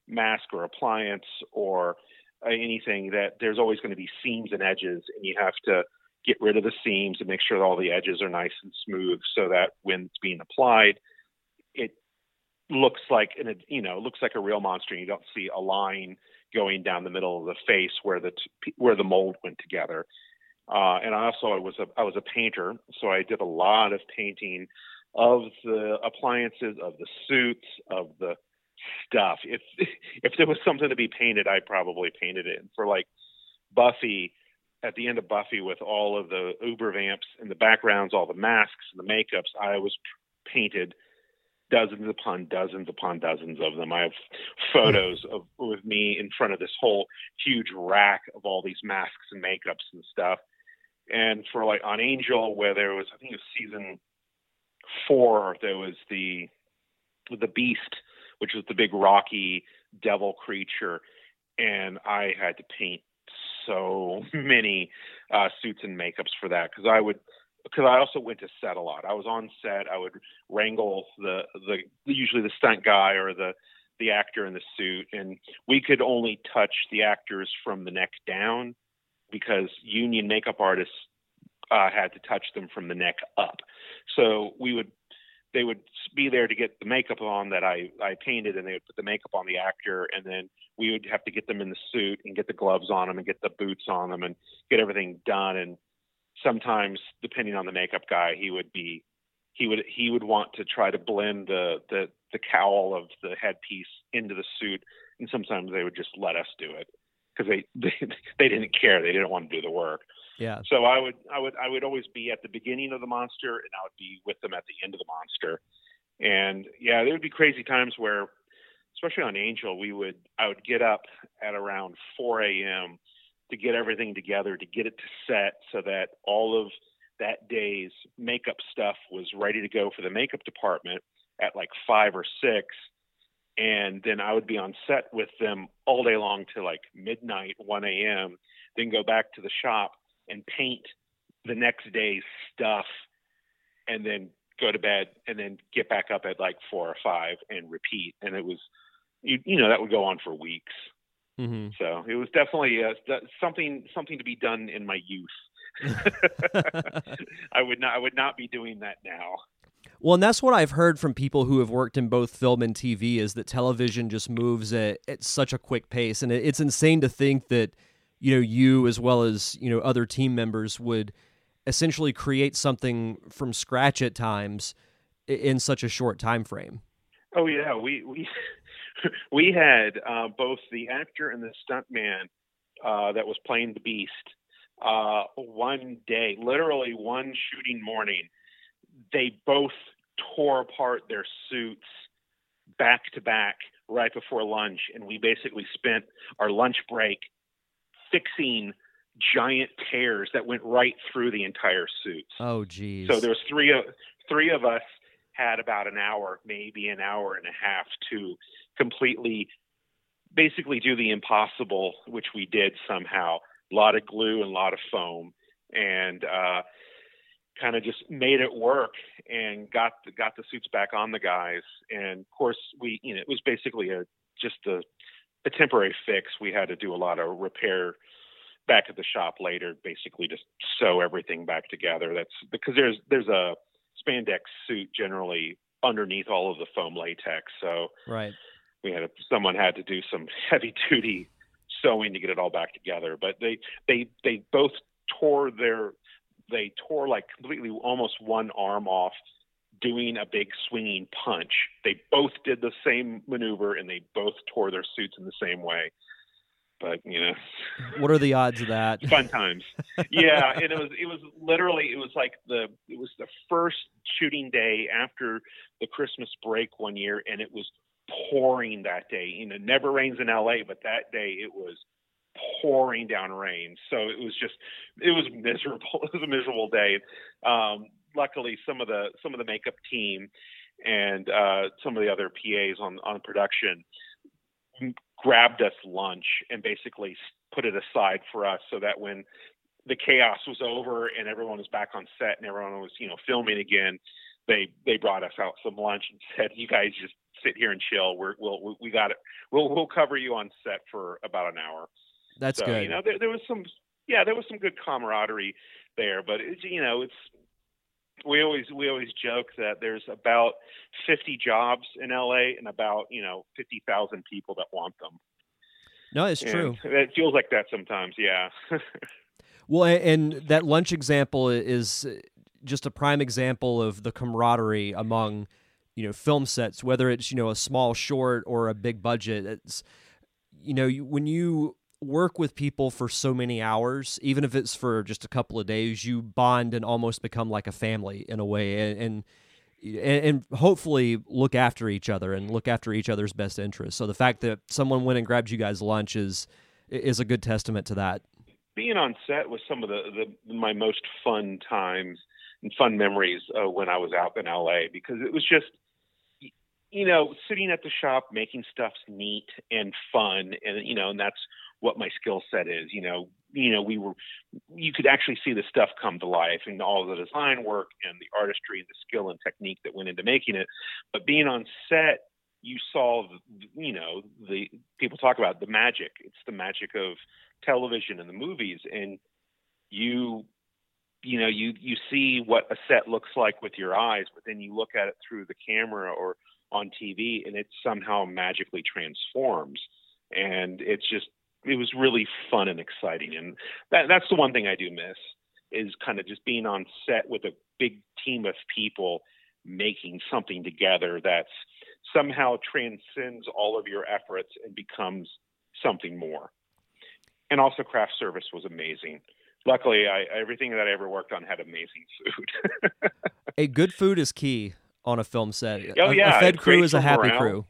[0.09, 1.97] mask or appliance or
[2.45, 5.83] anything that there's always going to be seams and edges, and you have to
[6.25, 8.73] get rid of the seams and make sure that all the edges are nice and
[8.87, 10.95] smooth so that when it's being applied,
[12.71, 14.95] looks like an you know looks like a real monster.
[14.95, 16.17] You don't see a line
[16.55, 20.07] going down the middle of the face where the t- where the mold went together.
[20.69, 23.45] Uh, and I also I was a I was a painter, so I did a
[23.45, 24.69] lot of painting
[25.15, 28.35] of the appliances, of the suits, of the
[29.07, 29.39] stuff.
[29.45, 29.61] If
[30.23, 32.59] if there was something to be painted, I probably painted it.
[32.61, 33.07] And for like
[33.75, 34.33] Buffy,
[34.83, 38.27] at the end of Buffy, with all of the Uber vamps and the backgrounds, all
[38.27, 39.97] the masks and the makeups, I was
[40.53, 40.95] painted
[41.73, 43.93] dozens upon dozens upon dozens of them.
[43.93, 44.13] I have
[44.73, 47.07] photos of with me in front of this whole
[47.45, 50.39] huge rack of all these masks and makeups and stuff.
[51.13, 53.99] And for like on Angel, where there was, I think it was season
[55.09, 56.49] four, there was the
[57.31, 57.97] the Beast,
[58.39, 59.65] which was the big rocky
[60.03, 61.01] devil creature,
[61.59, 63.01] and I had to paint
[63.67, 64.91] so many
[65.33, 67.19] uh, suits and makeups for that because I would
[67.65, 69.05] because I also went to set a lot.
[69.05, 69.91] I was on set.
[69.91, 70.13] I would
[70.49, 73.53] wrangle the the usually the stunt guy or the
[73.99, 75.39] the actor in the suit, and
[75.69, 78.75] we could only touch the actors from the neck down
[79.31, 80.95] because union makeup artists
[81.71, 83.57] uh, had to touch them from the neck up.
[84.17, 84.91] So we would
[85.55, 85.81] they would
[86.17, 88.97] be there to get the makeup on that I I painted, and they would put
[88.97, 90.49] the makeup on the actor, and then
[90.79, 93.19] we would have to get them in the suit and get the gloves on them
[93.19, 94.35] and get the boots on them and
[94.71, 95.77] get everything done and
[96.43, 99.05] sometimes depending on the makeup guy he would be
[99.53, 103.37] he would he would want to try to blend the the the cowl of the
[103.41, 104.83] headpiece into the suit
[105.21, 106.89] and sometimes they would just let us do it
[107.35, 109.01] because they, they they didn't care.
[109.01, 110.03] They didn't want to do the work.
[110.39, 110.61] Yeah.
[110.67, 113.51] So i would i would i would always be at the beginning of the monster
[113.51, 115.61] and i would be with them at the end of the monster.
[116.21, 118.27] And yeah there would be crazy times where
[118.97, 121.03] especially on angel we would i would get up
[121.43, 122.99] at around 4 a.m
[123.53, 126.71] to get everything together to get it to set so that all of
[127.21, 131.01] that day's makeup stuff was ready to go for the makeup department
[131.41, 132.67] at like five or six
[133.59, 137.57] and then I would be on set with them all day long to like midnight,
[137.59, 138.39] 1 a.m.
[138.77, 139.93] Then go back to the shop
[140.29, 140.83] and paint
[141.45, 142.23] the next day's
[142.55, 142.87] stuff,
[143.89, 144.31] and then
[144.61, 148.15] go to bed, and then get back up at like four or five and repeat.
[148.23, 148.59] And it was,
[149.23, 150.73] you, you know, that would go on for weeks.
[151.41, 151.69] Mm-hmm.
[151.79, 155.29] So it was definitely uh, something something to be done in my youth.
[157.53, 159.37] I would not I would not be doing that now.
[160.01, 162.75] Well, and that's what I've heard from people who have worked in both film and
[162.75, 167.01] TV is that television just moves at, at such a quick pace, and it's insane
[167.01, 167.75] to think that
[168.19, 171.13] you know you as well as you know other team members would
[171.67, 174.75] essentially create something from scratch at times
[175.29, 176.81] in such a short time frame.
[177.37, 178.29] Oh yeah, we we
[179.33, 182.25] we had uh, both the actor and the stuntman
[182.85, 184.11] uh, that was playing the Beast
[184.85, 188.29] uh, one day, literally one shooting morning.
[189.13, 189.73] They both
[190.37, 191.87] tore apart their suits
[192.79, 193.57] back to back
[193.89, 196.05] right before lunch, and we basically spent
[196.39, 197.19] our lunch break
[198.11, 198.73] fixing
[199.35, 202.33] giant tears that went right through the entire suits.
[202.41, 203.09] Oh, geez.
[203.09, 203.85] So there was three of
[204.29, 204.83] three of us
[205.33, 208.37] had about an hour, maybe an hour and a half to
[208.77, 209.49] completely
[210.35, 213.39] basically do the impossible, which we did somehow.
[213.71, 215.33] A lot of glue and a lot of foam,
[215.73, 216.63] and uh,
[217.61, 218.93] kind of just made it work
[219.29, 221.63] and got the, got the suits back on the guys.
[221.91, 224.05] And of course, we you know it was basically a
[224.41, 224.81] just a,
[225.47, 226.29] a temporary fix.
[226.41, 227.95] We had to do a lot of repair
[228.69, 230.45] back at the shop later, basically just
[230.79, 232.15] sew everything back together.
[232.15, 233.55] That's because there's there's a
[234.07, 237.45] spandex suit generally underneath all of the foam latex.
[237.61, 238.33] So right,
[238.83, 241.29] we had a, someone had to do some heavy duty
[241.83, 243.17] sewing to get it all back together.
[243.21, 243.59] But they
[243.89, 244.73] they they both
[245.21, 245.93] tore their
[246.51, 249.13] they tore like completely almost one arm off
[249.81, 251.53] doing a big swinging punch.
[251.85, 255.63] They both did the same maneuver and they both tore their suits in the same
[255.63, 255.91] way
[256.83, 257.33] but you know
[257.99, 259.63] what are the odds of that fun times
[260.11, 263.77] yeah and it was it was literally it was like the it was the first
[264.19, 265.41] shooting day after
[265.81, 267.71] the christmas break one year and it was
[268.31, 269.27] pouring that day.
[269.27, 271.77] You know never rains in la but that day it was
[272.61, 273.77] pouring down rain.
[273.91, 274.55] So it was just
[275.01, 276.01] it was miserable.
[276.03, 276.99] It was a miserable day.
[277.47, 277.87] Um
[278.17, 280.29] luckily some of the some of the makeup team
[280.85, 283.85] and uh some of the other pas on on production
[285.19, 287.17] grabbed us lunch and basically
[287.55, 289.25] put it aside for us so that when
[289.87, 293.17] the chaos was over and everyone was back on set and everyone was you know
[293.27, 293.99] filming again
[294.49, 297.15] they they brought us out some lunch and said you guys just
[297.45, 299.17] sit here and chill we're we'll we got it
[299.51, 301.89] we'll we'll cover you on set for about an hour
[302.41, 303.65] that's so, good you know there, there was some
[304.07, 305.55] yeah there was some good camaraderie
[305.97, 307.13] there but it's you know it's
[308.25, 310.53] we always we always joke that there's about
[311.07, 315.19] 50 jobs in LA and about you know 50,000 people that want them.
[316.15, 316.77] No, it's and true.
[316.85, 318.51] It feels like that sometimes, yeah.
[319.69, 322.07] well, and that lunch example is
[322.65, 325.47] just a prime example of the camaraderie among
[325.95, 329.47] you know film sets, whether it's you know a small short or a big budget.
[329.47, 329.83] It's
[330.63, 335.03] you know when you work with people for so many hours, even if it's for
[335.03, 338.45] just a couple of days, you bond and almost become like a family in a
[338.45, 339.25] way, and, and
[339.83, 343.97] and, hopefully look after each other and look after each other's best interests.
[343.97, 346.47] So the fact that someone went and grabbed you guys lunch is
[346.89, 348.23] is a good testament to that.
[348.75, 352.19] Being on set was some of the, the my most fun times
[352.63, 355.67] and fun memories uh, when I was out in LA because it was just
[356.93, 361.21] you know sitting at the shop making stuff's neat and fun and you know and
[361.21, 361.41] that's
[361.81, 363.29] what my skill set is you know.
[363.55, 364.15] You know we were
[364.75, 368.19] you could actually see the stuff come to life and all the design work and
[368.19, 370.67] the artistry and the skill and technique that went into making it.
[371.13, 372.21] But being on set
[372.63, 373.29] you saw
[373.75, 376.13] you know the people talk about the magic.
[376.25, 377.19] It's the magic of
[377.63, 379.19] television and the movies and
[379.91, 380.45] you
[381.23, 384.61] you know you you see what a set looks like with your eyes but then
[384.61, 386.37] you look at it through the camera or
[386.73, 389.81] on TV and it somehow magically transforms
[390.35, 391.27] and it's just
[391.65, 393.57] it was really fun and exciting and
[393.91, 395.17] that that's the one thing I do miss
[395.71, 399.23] is kind of just being on set with a big team of people
[399.65, 401.49] making something together that's
[402.15, 405.29] somehow transcends all of your efforts and becomes
[405.83, 406.51] something more.
[407.51, 409.21] And also craft service was amazing.
[409.67, 413.11] Luckily, I, everything that I ever worked on had amazing food.
[413.59, 415.81] a good food is key on a film set.
[415.99, 417.39] Oh yeah, a, fed crew is a happy morale.
[417.39, 417.67] crew.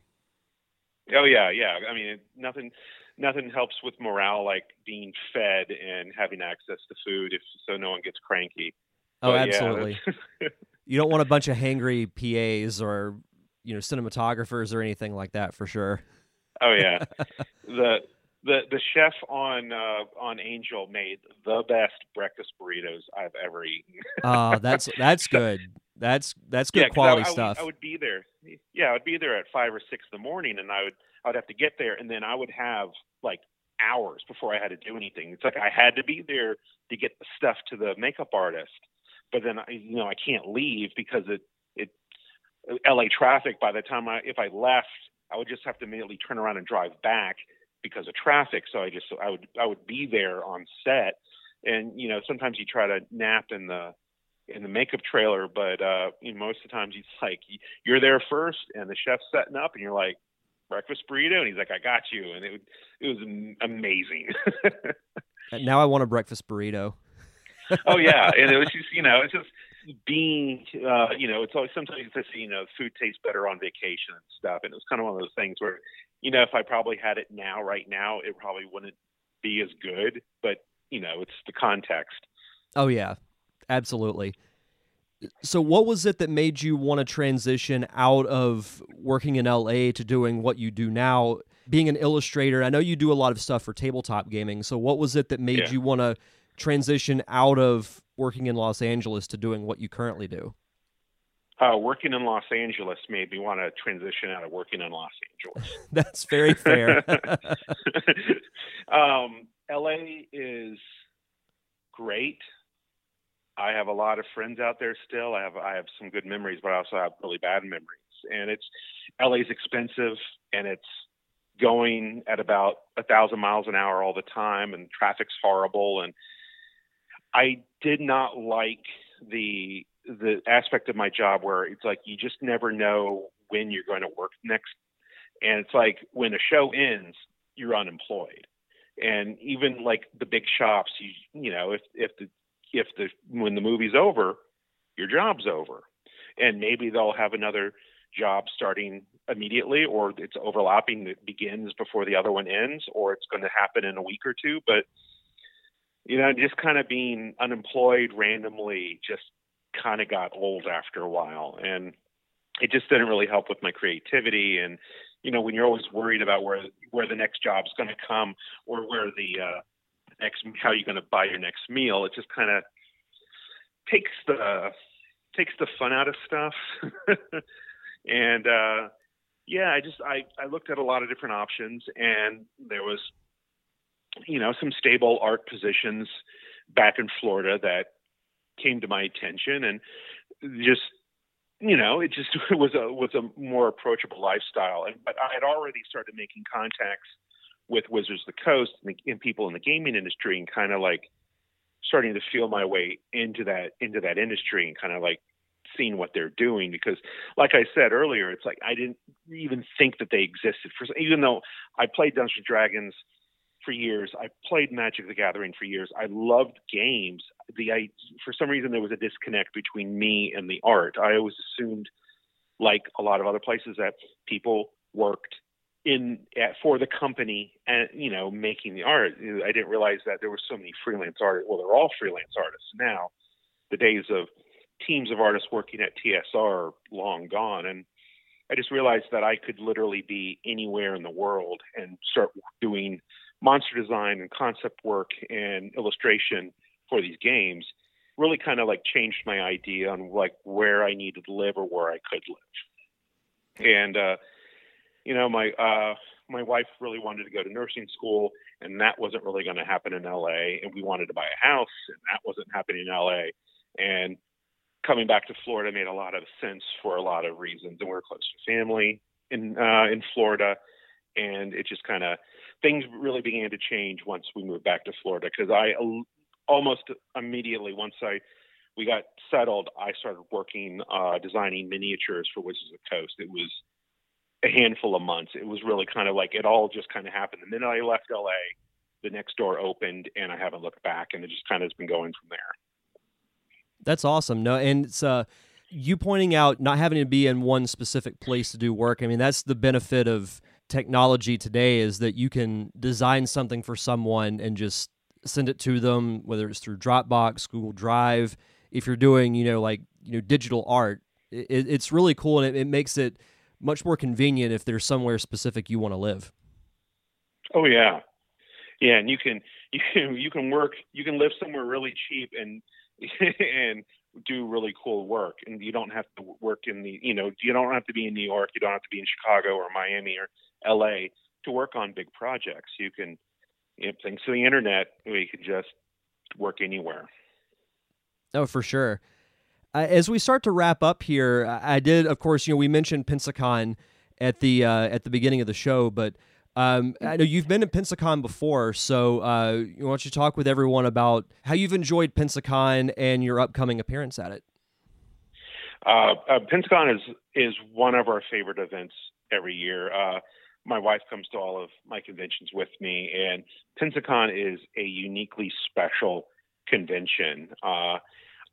[1.15, 1.79] Oh yeah, yeah.
[1.89, 2.71] I mean, nothing,
[3.19, 7.91] nothing helps with morale like being fed and having access to food, if so no
[7.91, 8.75] one gets cranky.
[9.23, 9.99] Oh, but, absolutely.
[10.41, 10.49] Yeah,
[10.87, 13.17] you don't want a bunch of hangry PAs or
[13.65, 16.01] you know cinematographers or anything like that for sure.
[16.61, 17.05] Oh yeah,
[17.67, 17.99] the
[18.45, 23.95] the the chef on uh, on Angel made the best breakfast burritos I've ever eaten.
[24.25, 25.61] oh, that's that's good.
[26.03, 27.59] That's that's good yeah, quality I, I stuff.
[27.61, 28.27] I would be there.
[28.75, 30.95] Yeah, I would be there at five or six in the morning, and I would
[31.25, 32.89] I would have to get there, and then I would have
[33.23, 33.39] like
[33.81, 35.31] hours before I had to do anything.
[35.31, 36.57] It's like I had to be there
[36.91, 38.73] to get the stuff to the makeup artist,
[39.31, 41.43] but then I, you know I can't leave because it
[41.77, 41.91] it
[42.85, 43.61] LA traffic.
[43.61, 44.89] By the time I if I left,
[45.33, 47.37] I would just have to immediately turn around and drive back
[47.81, 48.65] because of traffic.
[48.73, 51.21] So I just I would I would be there on set,
[51.63, 53.95] and you know sometimes you try to nap in the
[54.49, 57.41] in the makeup trailer, but uh, you know, most of the times he's like,
[57.85, 60.17] you're there first, and the chef's setting up, and you're like,
[60.69, 62.63] breakfast burrito, and he's like, I got you, and it
[63.01, 64.29] it was amazing.
[65.53, 66.95] now I want a breakfast burrito.
[67.87, 69.49] oh yeah, and it was just you know it's just
[70.07, 74.15] being uh, you know it's always sometimes it's you know food tastes better on vacation
[74.15, 75.79] and stuff, and it was kind of one of those things where
[76.21, 78.95] you know if I probably had it now right now it probably wouldn't
[79.43, 82.27] be as good, but you know it's the context.
[82.75, 83.15] Oh yeah,
[83.73, 84.35] Absolutely.
[85.43, 89.93] So, what was it that made you want to transition out of working in LA
[89.93, 91.39] to doing what you do now?
[91.71, 94.63] Being an illustrator, I know you do a lot of stuff for tabletop gaming.
[94.63, 95.71] So, what was it that made yeah.
[95.71, 96.17] you want to
[96.57, 100.55] transition out of working in Los Angeles to doing what you currently do?
[101.59, 105.13] Uh, working in Los Angeles made me want to transition out of working in Los
[105.33, 105.71] Angeles.
[105.93, 107.05] That's very fair.
[108.93, 110.79] um, LA is
[111.93, 112.39] great.
[113.57, 115.35] I have a lot of friends out there still.
[115.35, 117.87] I have I have some good memories, but I also have really bad memories.
[118.33, 118.65] And it's
[119.21, 120.17] LA's expensive
[120.53, 120.83] and it's
[121.61, 126.15] going at about a thousand miles an hour all the time and traffic's horrible and
[127.35, 128.85] I did not like
[129.31, 133.85] the the aspect of my job where it's like you just never know when you're
[133.87, 134.75] going to work next
[135.41, 137.17] and it's like when a show ends
[137.55, 138.47] you're unemployed
[139.03, 141.11] and even like the big shops you
[141.43, 142.29] you know if if the
[142.73, 144.35] if the when the movie's over,
[144.97, 145.85] your job's over,
[146.39, 147.73] and maybe they'll have another
[148.17, 153.27] job starting immediately, or it's overlapping that begins before the other one ends, or it's
[153.31, 154.61] going to happen in a week or two.
[154.67, 154.85] But
[156.05, 159.23] you know, just kind of being unemployed randomly just
[159.81, 161.95] kind of got old after a while, and
[162.61, 164.59] it just didn't really help with my creativity.
[164.59, 164.79] And
[165.23, 168.35] you know when you're always worried about where where the next job's going to come
[168.67, 169.61] or where the uh
[170.21, 172.05] next how you're going to buy your next meal.
[172.05, 172.63] It just kind of
[173.91, 174.71] takes the
[175.37, 176.55] takes the fun out of stuff.
[178.07, 178.89] and uh,
[179.47, 183.01] yeah, I just I I looked at a lot of different options, and there was
[184.27, 186.09] you know some stable art positions
[186.75, 187.87] back in Florida that
[188.63, 189.81] came to my attention, and
[190.65, 190.83] just
[191.63, 194.85] you know, it just was a was a more approachable lifestyle.
[194.85, 197.09] And but I had already started making contacts
[197.69, 200.73] with Wizards of the Coast and, the, and people in the gaming industry and kind
[200.73, 201.11] of like
[201.85, 205.21] starting to feel my way into that into that industry and kind of like
[205.77, 206.99] seeing what they're doing because,
[207.37, 208.99] like I said earlier, it's like I didn't
[209.31, 210.73] even think that they existed.
[210.79, 211.41] For even though
[211.79, 212.95] I played Dungeons and Dragons
[213.65, 215.91] for years, I played Magic the Gathering for years.
[215.99, 217.23] I loved games.
[217.57, 217.89] The I
[218.25, 220.97] for some reason there was a disconnect between me and the art.
[221.01, 221.89] I always assumed,
[222.59, 223.95] like a lot of other places, that
[224.27, 225.37] people worked
[225.85, 229.13] in at, for the company and you know making the art.
[229.21, 231.49] I didn't realize that there were so many freelance artists.
[231.49, 233.09] Well, they're all freelance artists now.
[233.71, 234.29] The days of
[234.87, 237.85] teams of artists working at TSR are long gone, and
[238.51, 242.31] I just realized that I could literally be anywhere in the world and start
[242.61, 243.01] doing
[243.41, 246.53] monster design and concept work and illustration
[246.89, 247.67] for these games.
[248.19, 251.65] Really, kind of like changed my idea on like where I needed to live or
[251.65, 253.97] where I could live, and.
[253.97, 254.17] uh
[255.05, 255.95] you know, my uh,
[256.29, 258.31] my wife really wanted to go to nursing school,
[258.61, 260.59] and that wasn't really going to happen in LA.
[260.63, 263.31] And we wanted to buy a house, and that wasn't happening in LA.
[263.79, 264.17] And
[264.87, 267.79] coming back to Florida made a lot of sense for a lot of reasons.
[267.81, 269.01] And we we're close to family
[269.31, 270.57] in uh, in Florida,
[271.17, 272.19] and it just kind of
[272.63, 275.75] things really began to change once we moved back to Florida because I
[276.49, 276.83] almost
[277.17, 278.21] immediately once I
[278.77, 283.13] we got settled, I started working uh, designing miniatures for Wizards of the Coast.
[283.19, 283.51] It was
[284.45, 285.33] a handful of months.
[285.35, 287.43] It was really kind of like it all just kind of happened.
[287.43, 288.31] The minute I left LA,
[289.03, 291.73] the next door opened, and I haven't looked back, and it just kind of has
[291.75, 292.39] been going from there.
[293.85, 294.43] That's awesome.
[294.43, 295.25] No, and it's uh,
[295.69, 299.03] you pointing out not having to be in one specific place to do work.
[299.03, 303.77] I mean, that's the benefit of technology today is that you can design something for
[303.77, 304.91] someone and just
[305.25, 308.37] send it to them, whether it's through Dropbox, Google Drive.
[308.71, 312.57] If you're doing, you know, like you know, digital art, it, it's really cool, and
[312.57, 313.17] it, it makes it
[313.63, 316.33] much more convenient if there's somewhere specific you want to live.
[317.55, 318.01] Oh yeah,
[318.81, 319.41] yeah, and you can
[319.73, 322.63] you can you can work you can live somewhere really cheap and
[323.21, 323.85] and
[324.27, 327.53] do really cool work, and you don't have to work in the you know you
[327.53, 329.69] don't have to be in New York, you don't have to be in Chicago or
[329.73, 330.29] Miami or
[330.69, 331.11] L.A.
[331.45, 332.73] to work on big projects.
[332.79, 333.17] You can
[333.77, 335.69] you know, thanks to the internet, you can just
[336.37, 337.09] work anywhere.
[338.35, 339.01] Oh, for sure.
[339.75, 342.69] Uh, as we start to wrap up here, I did, of course, you know, we
[342.69, 343.77] mentioned Pensacon
[344.21, 346.15] at the uh, at the beginning of the show, but
[346.55, 350.47] um, I know you've been at Pensacon before, so uh, why don't you talk with
[350.47, 354.45] everyone about how you've enjoyed Pensacon and your upcoming appearance at it?
[355.87, 357.01] Uh, uh, Pensacon is
[357.35, 358.95] is one of our favorite events
[359.33, 359.91] every year.
[359.93, 360.21] Uh,
[360.67, 363.43] my wife comes to all of my conventions with me, and
[363.81, 366.27] Pensacon is a uniquely special
[366.69, 367.49] convention.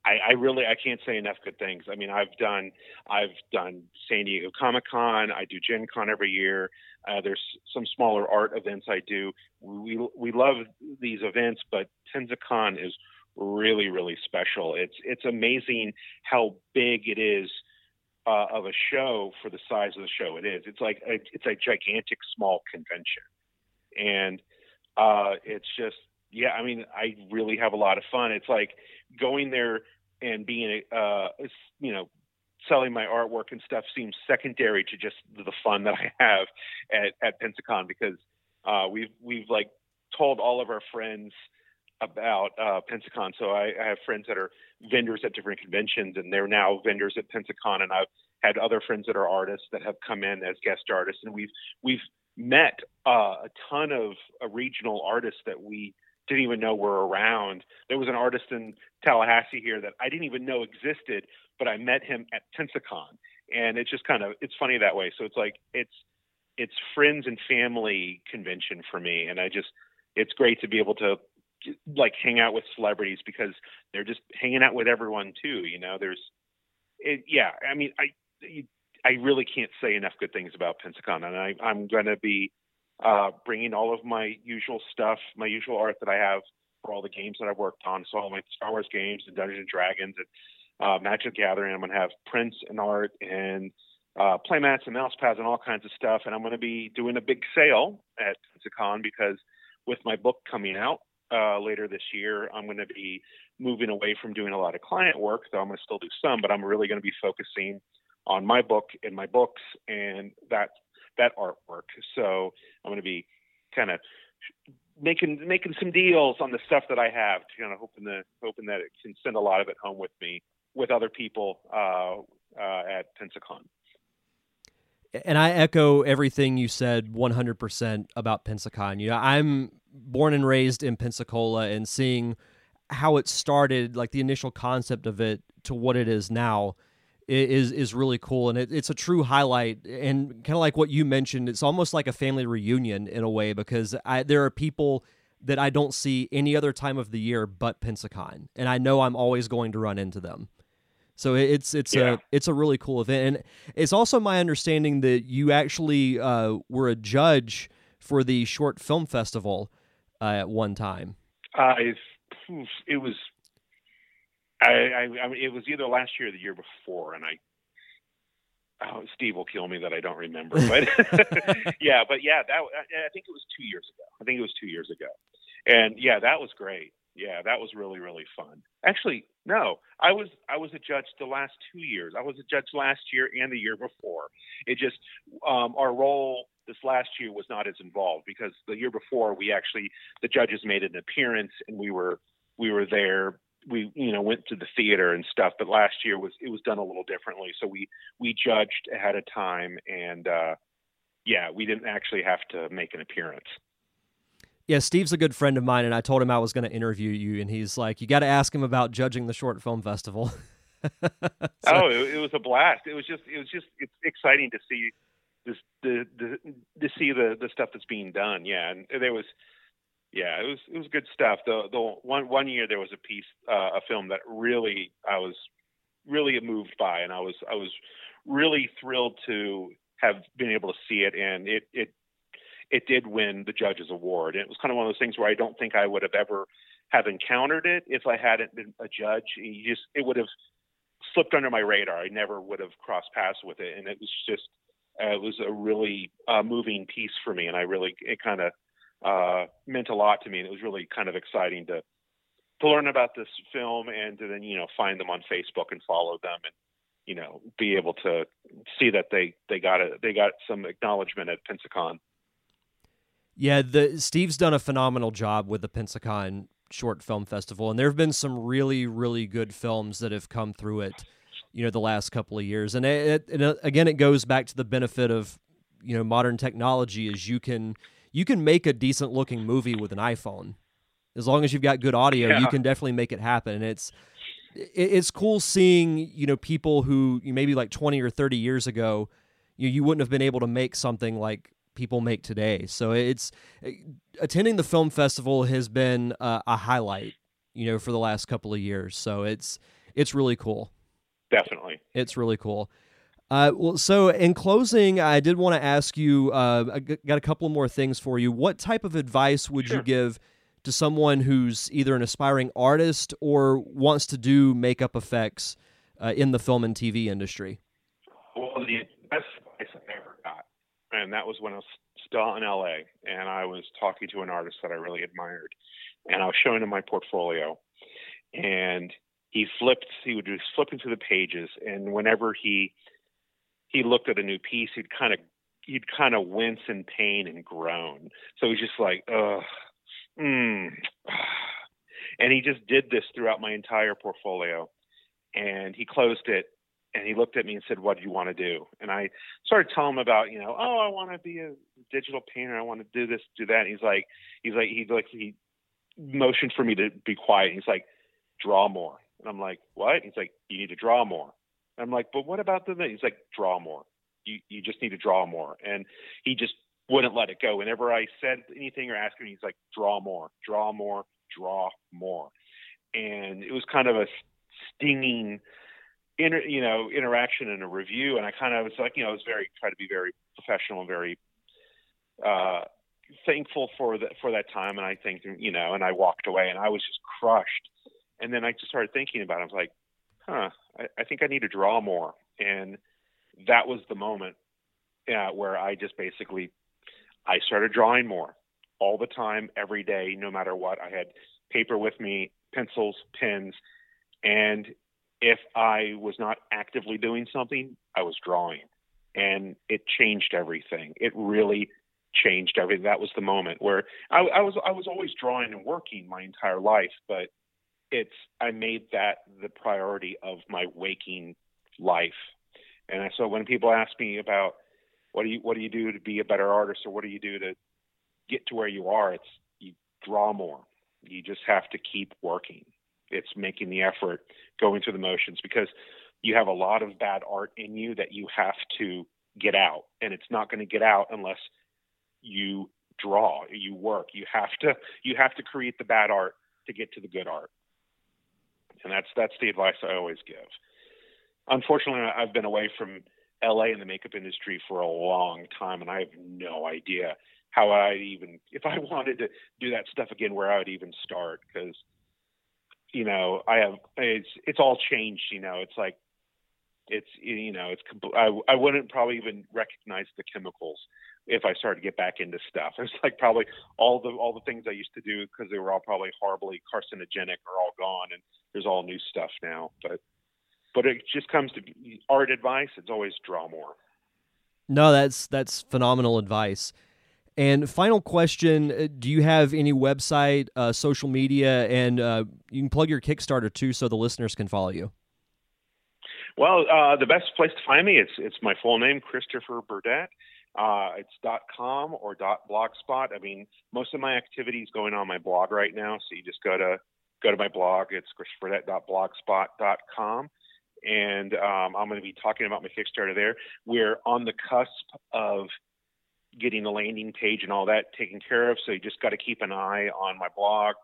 [0.06, 1.84] I, I really I can't say enough good things.
[1.92, 2.72] I mean, I've done
[3.10, 5.32] I've done San Diego Comic Con.
[5.32, 6.70] I do Gen Con every year.
[7.08, 7.42] Uh, there's
[7.74, 9.32] some smaller art events I do.
[9.62, 10.58] We we love
[11.00, 12.94] these events, but Pensacon is
[13.36, 14.76] really really special.
[14.76, 15.94] It's it's amazing
[16.24, 17.50] how big it is
[18.26, 20.64] uh, of a show for the size of the show it is.
[20.66, 23.24] It's like a, it's a gigantic small convention,
[23.98, 24.42] and
[24.98, 25.96] uh, it's just
[26.32, 26.50] yeah.
[26.50, 28.32] I mean, I really have a lot of fun.
[28.32, 28.72] It's like
[29.20, 29.82] going there
[30.22, 31.28] and being uh
[31.80, 32.10] you know
[32.68, 36.48] selling my artwork and stuff seems secondary to just the fun that I have
[36.92, 38.18] at at Pensacon because
[38.66, 39.70] uh we've we've like
[40.18, 41.32] told all of our friends
[42.02, 43.32] about uh, Pensacon.
[43.38, 44.52] So I, I, have friends that are
[44.90, 47.82] vendors at different conventions, and they're now vendors at Pensacon.
[47.82, 48.08] And I've
[48.42, 51.50] had other friends that are artists that have come in as guest artists, and we've
[51.82, 52.00] we've
[52.38, 55.94] met uh, a ton of uh, regional artists that we
[56.30, 57.64] didn't even know were around.
[57.90, 61.26] There was an artist in Tallahassee here that I didn't even know existed,
[61.60, 63.18] but I met him at Pensacon,
[63.54, 65.12] and it's just kind of it's funny that way.
[65.18, 65.94] So it's like it's
[66.58, 69.70] it's friends and family convention for me, and I just
[70.16, 71.16] it's great to be able to
[71.96, 73.54] like hang out with celebrities because
[73.94, 75.66] they're just hanging out with everyone too.
[75.66, 76.22] You know, there's
[77.00, 77.52] it, yeah.
[77.70, 78.66] I mean, I
[79.06, 82.52] I really can't say enough good things about Pensacon, and I, I'm going to be
[83.04, 86.42] uh, bringing all of my usual stuff, my usual art that I have
[86.84, 88.06] for all the games that I've worked on.
[88.12, 90.26] So all my Star Wars games and Dungeons and Dragons and
[90.80, 91.74] uh, Magic Gathering.
[91.74, 93.72] I'm going to have prints and art and
[94.20, 96.22] uh, playmats and mouse pads and all kinds of stuff.
[96.26, 99.38] And I'm going to be doing a big sale at Pensacon because
[99.88, 101.00] with my book coming out
[101.32, 103.22] uh, later this year, I'm going to be
[103.60, 106.08] moving away from doing a lot of client work, though I'm going to still do
[106.24, 107.82] some, but I'm really going to be focusing
[108.26, 110.70] on my book and my books and that
[111.20, 111.84] that artwork.
[112.16, 112.52] So
[112.84, 113.26] I'm going to be
[113.76, 114.00] kind of
[115.02, 118.24] making making some deals on the stuff that I have, to kind of hoping that
[118.44, 120.42] hoping that it can send a lot of it home with me
[120.76, 122.16] with other people uh,
[122.60, 123.62] uh, at Pensacon.
[125.26, 129.00] And I echo everything you said 100% about Pensacon.
[129.00, 132.36] You know, I'm born and raised in Pensacola and seeing
[132.92, 136.76] how it started, like the initial concept of it to what it is now,
[137.30, 140.90] is is really cool and it, it's a true highlight and kind of like what
[140.90, 144.50] you mentioned it's almost like a family reunion in a way because I, there are
[144.50, 145.04] people
[145.44, 149.02] that I don't see any other time of the year but Pensacon and I know
[149.02, 150.50] I'm always going to run into them
[151.16, 152.14] so it's it's yeah.
[152.14, 153.44] a it's a really cool event and
[153.76, 157.70] it's also my understanding that you actually uh, were a judge
[158.00, 159.72] for the short film festival
[160.20, 161.16] uh, at one time
[161.56, 161.76] uh,
[162.88, 163.14] it was
[164.62, 167.40] I, I, I mean, it was either last year or the year before, and I.
[168.82, 170.88] Oh, Steve will kill me that I don't remember, but
[171.82, 174.06] yeah, but yeah, that I think it was two years ago.
[174.22, 175.12] I think it was two years ago,
[175.66, 176.94] and yeah, that was great.
[177.16, 178.62] Yeah, that was really really fun.
[178.86, 182.14] Actually, no, I was I was a judge the last two years.
[182.18, 184.28] I was a judge last year and the year before.
[184.66, 184.98] It just
[185.46, 189.52] um, our role this last year was not as involved because the year before we
[189.52, 189.90] actually
[190.22, 192.20] the judges made an appearance and we were
[192.58, 196.18] we were there we you know went to the theater and stuff but last year
[196.18, 197.52] was it was done a little differently.
[197.60, 197.88] So we
[198.20, 200.56] we judged ahead of time and uh
[201.26, 203.48] yeah we didn't actually have to make an appearance.
[204.68, 206.72] Yeah steve's a good friend of mine and i told him i was going to
[206.72, 209.82] interview you and he's like you got to ask him about judging the short film
[209.82, 210.32] festival.
[210.82, 212.88] So, oh it, it was a blast.
[212.88, 214.92] It was just it was just it's exciting to see
[215.46, 216.38] this the, the
[216.80, 218.46] to see the the stuff that's being done.
[218.46, 219.26] Yeah and there was
[220.12, 221.40] yeah, it was it was good stuff.
[221.46, 225.18] The the one one year there was a piece uh, a film that really I
[225.18, 225.36] was
[226.08, 227.72] really moved by, and I was I was
[228.26, 231.94] really thrilled to have been able to see it, and it it
[232.72, 234.36] it did win the judges award.
[234.36, 236.04] And it was kind of one of those things where I don't think I would
[236.04, 236.46] have ever
[236.90, 239.26] have encountered it if I hadn't been a judge.
[239.38, 240.28] You just it would have
[241.14, 241.98] slipped under my radar.
[241.98, 244.44] I never would have crossed paths with it, and it was just
[245.02, 248.42] uh, it was a really uh, moving piece for me, and I really it kind
[248.42, 248.52] of
[249.04, 251.82] uh, meant a lot to me, and it was really kind of exciting to
[252.62, 255.82] to learn about this film and to then you know find them on Facebook and
[255.88, 256.54] follow them and
[257.06, 258.26] you know be able to
[258.78, 262.00] see that they they got a they got some acknowledgement at Pensacon.
[263.36, 267.88] Yeah, the Steve's done a phenomenal job with the Pensacon Short Film Festival, and there
[267.88, 271.06] have been some really really good films that have come through it.
[271.52, 274.46] You know, the last couple of years, and it, it, it again, it goes back
[274.48, 275.40] to the benefit of
[275.82, 277.76] you know modern technology, is you can
[278.12, 280.56] you can make a decent looking movie with an iPhone.
[281.16, 282.40] As long as you've got good audio, yeah.
[282.40, 283.56] you can definitely make it happen.
[283.56, 283.92] And it's
[284.56, 289.10] it's cool seeing you know people who maybe like 20 or 30 years ago
[289.58, 293.32] you, you wouldn't have been able to make something like people make today so it's
[294.20, 297.14] attending the film festival has been uh, a highlight
[297.54, 299.60] you know for the last couple of years so it's
[299.96, 300.72] it's really cool
[301.30, 302.70] definitely it's really cool
[303.32, 306.32] uh, well, so in closing, I did want to ask you.
[306.32, 308.32] Uh, I got a couple more things for you.
[308.32, 309.78] What type of advice would sure.
[309.78, 310.20] you give
[310.64, 315.58] to someone who's either an aspiring artist or wants to do makeup effects
[316.02, 317.60] uh, in the film and TV industry?
[318.36, 318.80] Well, the
[319.10, 320.46] best advice I ever got,
[320.92, 321.66] and that was when I was
[322.08, 325.54] still in LA, and I was talking to an artist that I really admired,
[326.08, 327.60] and I was showing him my portfolio,
[328.34, 328.92] and
[329.30, 329.86] he flipped.
[330.04, 332.74] He would just flip into the pages, and whenever he
[333.70, 335.20] he looked at a new piece, he'd kind of
[335.62, 338.10] he'd kind of wince in pain and groan.
[338.40, 339.44] So he's just like, ugh,
[340.20, 340.70] mm.
[342.20, 344.70] and he just did this throughout my entire portfolio.
[345.36, 346.46] And he closed it
[346.96, 349.10] and he looked at me and said, "What do you want to do?" And I
[349.46, 351.52] started telling him about, you know, oh, I want to be a
[351.92, 352.58] digital painter.
[352.58, 353.62] I want to do this, do that.
[353.62, 354.06] And he's like,
[354.42, 355.36] he's like, he like he
[355.98, 357.54] motioned for me to be quiet.
[357.54, 357.86] He's like,
[358.44, 358.98] draw more.
[359.20, 360.02] And I'm like, what?
[360.04, 361.32] He's like, you need to draw more.
[361.80, 362.76] I'm like, but what about the?
[362.90, 363.84] He's like, draw more.
[364.26, 365.86] You you just need to draw more, and
[366.24, 366.54] he just
[366.90, 367.58] wouldn't let it go.
[367.58, 371.06] Whenever I said anything or asked him, he's like, draw more, draw more,
[371.38, 372.30] draw more,
[372.94, 374.06] and it was kind of a
[374.76, 375.40] stinging,
[376.18, 378.18] inter, you know, interaction and a review.
[378.18, 380.12] And I kind of was like, you know, I was very try to be very
[380.36, 381.18] professional very
[382.26, 382.62] uh,
[383.26, 384.78] thankful for that for that time.
[384.78, 387.70] And I think, you know, and I walked away, and I was just crushed.
[388.22, 389.44] And then I just started thinking about it.
[389.44, 389.72] I was like,
[390.30, 390.50] huh,
[390.80, 392.14] I, I think I need to draw more.
[392.40, 392.78] And
[393.48, 394.36] that was the moment
[395.08, 396.52] uh, where I just basically,
[397.28, 398.36] I started drawing more
[398.80, 400.80] all the time, every day, no matter what.
[400.82, 401.08] I had
[401.50, 403.54] paper with me, pencils, pens,
[404.24, 404.68] and
[405.22, 408.62] if I was not actively doing something, I was drawing.
[409.16, 410.94] And it changed everything.
[410.96, 411.70] It really
[412.14, 412.84] changed everything.
[412.84, 416.22] That was the moment where I, I was I was always drawing and working my
[416.22, 417.30] entire life, but
[417.92, 421.36] it's I made that the priority of my waking
[421.80, 422.12] life.
[422.88, 424.56] And so when people ask me about
[425.12, 427.10] what do you what do you do to be a better artist or what do
[427.10, 427.54] you do to
[428.30, 429.24] get to where you are, it's
[429.60, 429.74] you
[430.06, 430.60] draw more.
[431.02, 432.66] You just have to keep working.
[433.10, 434.22] It's making the effort,
[434.60, 435.68] going through the motions because
[436.22, 439.06] you have a lot of bad art in you that you have to
[439.40, 441.38] get out, and it's not going to get out unless
[442.22, 442.70] you
[443.02, 444.10] draw, you work.
[444.14, 446.36] You have to you have to create the bad art
[446.68, 447.50] to get to the good art,
[448.84, 450.48] and that's that's the advice I always give.
[451.48, 453.02] Unfortunately, I've been away from
[453.44, 457.16] LA in the makeup industry for a long time, and I have no idea
[457.52, 459.30] how I even, if I wanted to
[459.60, 461.42] do that stuff again, where I would even start.
[461.52, 461.76] Because,
[462.94, 465.24] you know, I have it's it's all changed.
[465.32, 465.98] You know, it's like
[466.90, 467.82] it's you know it's
[468.16, 470.80] I I wouldn't probably even recognize the chemicals
[471.28, 472.74] if I started to get back into stuff.
[472.80, 473.46] It's like probably
[473.78, 476.62] all the all the things I used to do because they were all probably horribly
[476.74, 478.22] carcinogenic are all gone, and
[478.54, 479.72] there's all new stuff now.
[479.84, 480.00] But
[480.74, 481.62] but it just comes to
[482.10, 482.70] art advice.
[482.78, 483.76] It's always draw more.
[484.68, 486.74] No, that's that's phenomenal advice.
[487.38, 492.62] And final question: uh, Do you have any website, uh, social media, and uh, you
[492.62, 494.92] can plug your Kickstarter too, so the listeners can follow you?
[496.38, 500.10] Well, uh, the best place to find me it's it's my full name, Christopher Burdett.
[500.58, 501.10] Uh, it's
[501.56, 503.08] .com or .blogspot.
[503.16, 505.98] I mean, most of my activities going on my blog right now.
[505.98, 506.78] So you just go to
[507.22, 507.88] go to my blog.
[507.92, 508.08] It's
[508.44, 510.30] christopherburdett.blogspot.com
[510.84, 513.36] and um, I'm going to be talking about my Kickstarter there.
[513.66, 514.70] We're on the cusp
[515.14, 515.48] of
[516.40, 519.18] getting the landing page and all that taken care of, so you just got to
[519.18, 520.76] keep an eye on my blog.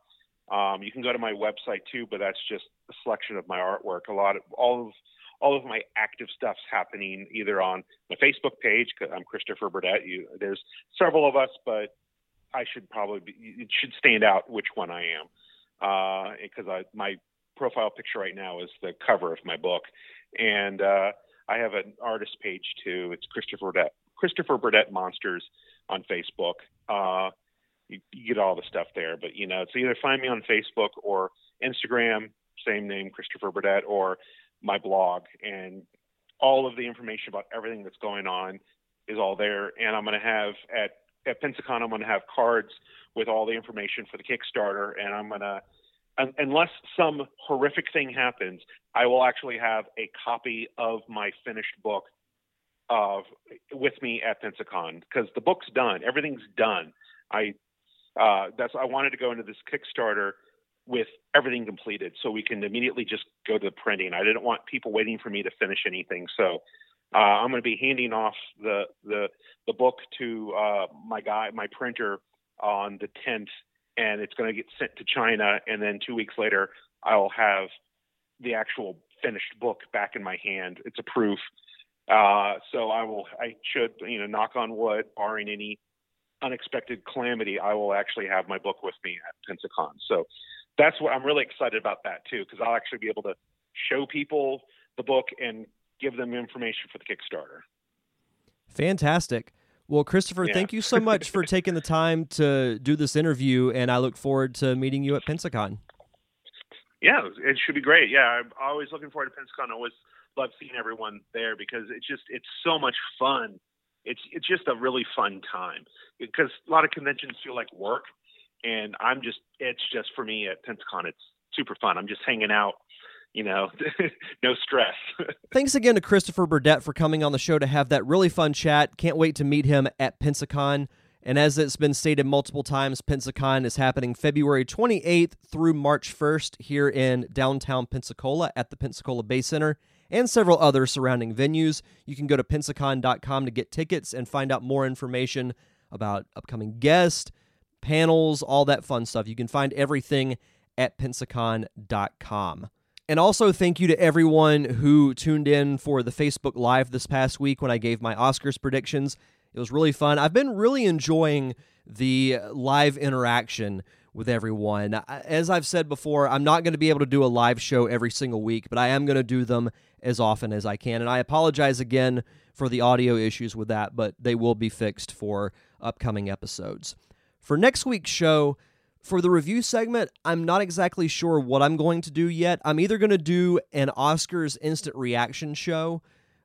[0.51, 3.57] Um, you can go to my website too, but that's just a selection of my
[3.57, 4.01] artwork.
[4.09, 4.93] A lot of all of
[5.41, 8.87] all of my active stuff's happening either on my Facebook page.
[9.01, 10.05] I'm Christopher Burdett.
[10.05, 10.61] You, there's
[10.97, 11.95] several of us, but
[12.53, 15.27] I should probably be, it should stand out which one I am
[16.41, 17.15] because uh, my
[17.57, 19.83] profile picture right now is the cover of my book,
[20.37, 21.11] and uh,
[21.47, 23.11] I have an artist page too.
[23.13, 25.43] It's Christopher Burdett, Christopher Burdett Monsters
[25.89, 26.55] on Facebook.
[26.89, 27.31] Uh,
[27.89, 30.41] you, you, get all the stuff there, but you know, it's either find me on
[30.49, 31.29] Facebook or
[31.63, 32.29] Instagram,
[32.65, 34.17] same name, Christopher Burdett, or
[34.61, 35.83] my blog, and
[36.39, 38.59] all of the information about everything that's going on
[39.07, 39.71] is all there.
[39.79, 40.91] And I'm going to have at
[41.27, 42.69] at Pensacon, I'm going to have cards
[43.15, 45.61] with all the information for the Kickstarter, and I'm going to
[46.37, 48.61] unless some horrific thing happens,
[48.93, 52.05] I will actually have a copy of my finished book
[52.89, 53.23] of
[53.73, 56.01] with me at Pensacon because the book's done.
[56.07, 56.93] Everything's done.
[57.31, 57.53] I
[58.19, 60.31] uh, that's I wanted to go into this Kickstarter
[60.87, 64.13] with everything completed so we can immediately just go to the printing.
[64.13, 66.59] I didn't want people waiting for me to finish anything, so
[67.13, 69.27] uh, I'm going to be handing off the the
[69.67, 72.19] the book to uh, my guy, my printer
[72.61, 73.47] on the 10th
[73.97, 76.69] and it's going to get sent to China, and then two weeks later,
[77.03, 77.69] I'll have
[78.39, 80.79] the actual finished book back in my hand.
[80.85, 81.39] It's a proof.
[82.09, 85.79] Uh, so I will, I should, you know, knock on wood, barring any
[86.43, 89.93] unexpected calamity, I will actually have my book with me at Pensacon.
[90.07, 90.25] So
[90.77, 93.33] that's what I'm really excited about that too, because I'll actually be able to
[93.89, 94.61] show people
[94.97, 95.65] the book and
[96.01, 97.61] give them information for the Kickstarter.
[98.69, 99.53] Fantastic.
[99.87, 100.53] Well, Christopher, yeah.
[100.53, 104.17] thank you so much for taking the time to do this interview, and I look
[104.17, 105.77] forward to meeting you at Pensacon.
[107.01, 108.09] Yeah, it should be great.
[108.09, 109.69] Yeah, I'm always looking forward to Pensacon.
[109.69, 109.93] I always
[110.37, 113.59] love seeing everyone there because it's just it's so much fun.
[114.05, 115.85] It's it's just a really fun time
[116.19, 118.05] because a lot of conventions feel like work,
[118.63, 121.05] and I'm just it's just for me at Pensacon.
[121.05, 121.17] It's
[121.53, 121.97] super fun.
[121.97, 122.73] I'm just hanging out
[123.35, 123.69] you know,
[124.43, 124.95] no stress.
[125.51, 128.53] Thanks again to Christopher Burdett for coming on the show to have that really fun
[128.53, 128.95] chat.
[128.95, 130.87] Can't wait to meet him at Pensacon.
[131.21, 136.61] And as it's been stated multiple times, Pensacon is happening February 28th through March 1st
[136.61, 139.77] here in downtown Pensacola at the Pensacola Bay Center
[140.09, 141.81] and several other surrounding venues.
[142.05, 145.53] You can go to pensacon.com to get tickets and find out more information
[145.91, 147.31] about upcoming guests,
[147.85, 149.27] panels, all that fun stuff.
[149.27, 150.37] You can find everything
[150.75, 152.69] at pensacon.com.
[153.07, 157.39] And also, thank you to everyone who tuned in for the Facebook Live this past
[157.39, 159.15] week when I gave my Oscars predictions.
[159.53, 160.17] It was really fun.
[160.17, 161.53] I've been really enjoying
[161.85, 163.83] the live interaction
[164.15, 164.95] with everyone.
[165.07, 167.85] As I've said before, I'm not going to be able to do a live show
[167.85, 169.69] every single week, but I am going to do them
[170.01, 171.01] as often as I can.
[171.01, 175.11] And I apologize again for the audio issues with that, but they will be fixed
[175.11, 176.95] for upcoming episodes.
[177.45, 178.57] For next week's show,
[179.03, 182.59] for the review segment, I'm not exactly sure what I'm going to do yet.
[182.65, 186.01] I'm either going to do an Oscars instant reaction show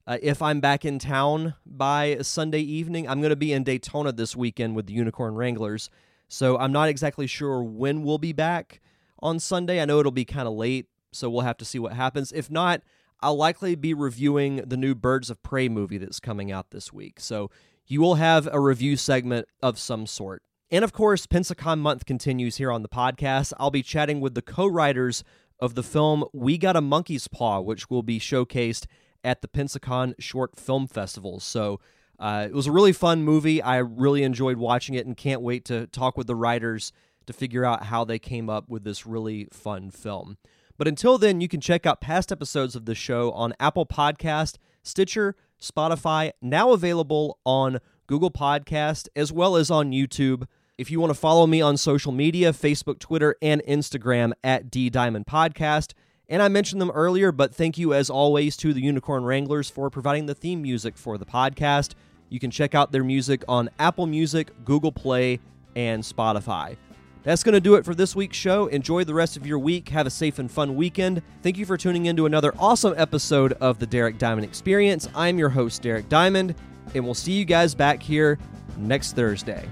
[0.07, 3.09] uh, if I'm back in town by Sunday evening.
[3.09, 5.89] I'm going to be in Daytona this weekend with the Unicorn Wranglers,
[6.29, 8.83] so I'm not exactly sure when we'll be back
[9.21, 9.81] on Sunday.
[9.81, 12.31] I know it'll be kind of late, so we'll have to see what happens.
[12.31, 12.83] If not,
[13.21, 17.21] I'll likely be reviewing the new Birds of Prey movie that's coming out this week.
[17.21, 17.51] So
[17.87, 20.43] you will have a review segment of some sort.
[20.73, 23.53] And of course, Pensacon month continues here on the podcast.
[23.59, 25.25] I'll be chatting with the co writers
[25.59, 28.87] of the film We Got a Monkey's Paw, which will be showcased
[29.25, 31.41] at the Pensacon Short Film Festival.
[31.41, 31.81] So
[32.21, 33.61] uh, it was a really fun movie.
[33.61, 36.93] I really enjoyed watching it and can't wait to talk with the writers
[37.27, 40.39] to figure out how they came up with this really fun film.
[40.79, 44.57] But until then, you can check out past episodes of the show on Apple Podcast,
[44.83, 50.47] Stitcher, Spotify, now available on Google Podcast, as well as on YouTube.
[50.81, 54.89] If you want to follow me on social media, Facebook, Twitter, and Instagram at D
[54.89, 55.93] Diamond Podcast.
[56.27, 59.91] And I mentioned them earlier, but thank you as always to the Unicorn Wranglers for
[59.91, 61.93] providing the theme music for the podcast.
[62.31, 65.41] You can check out their music on Apple Music, Google Play,
[65.77, 66.79] and Spotify.
[67.25, 68.67] That's going to do it for this week's show.
[68.69, 69.91] Enjoy the rest of your week.
[69.91, 71.21] Have a safe and fun weekend.
[71.43, 75.11] Thank you for tuning in to another awesome episode of the Derek Diamond Experience.
[75.15, 76.55] I'm your host, Derek Diamond,
[76.95, 78.39] and we'll see you guys back here
[78.79, 79.69] next Thursday.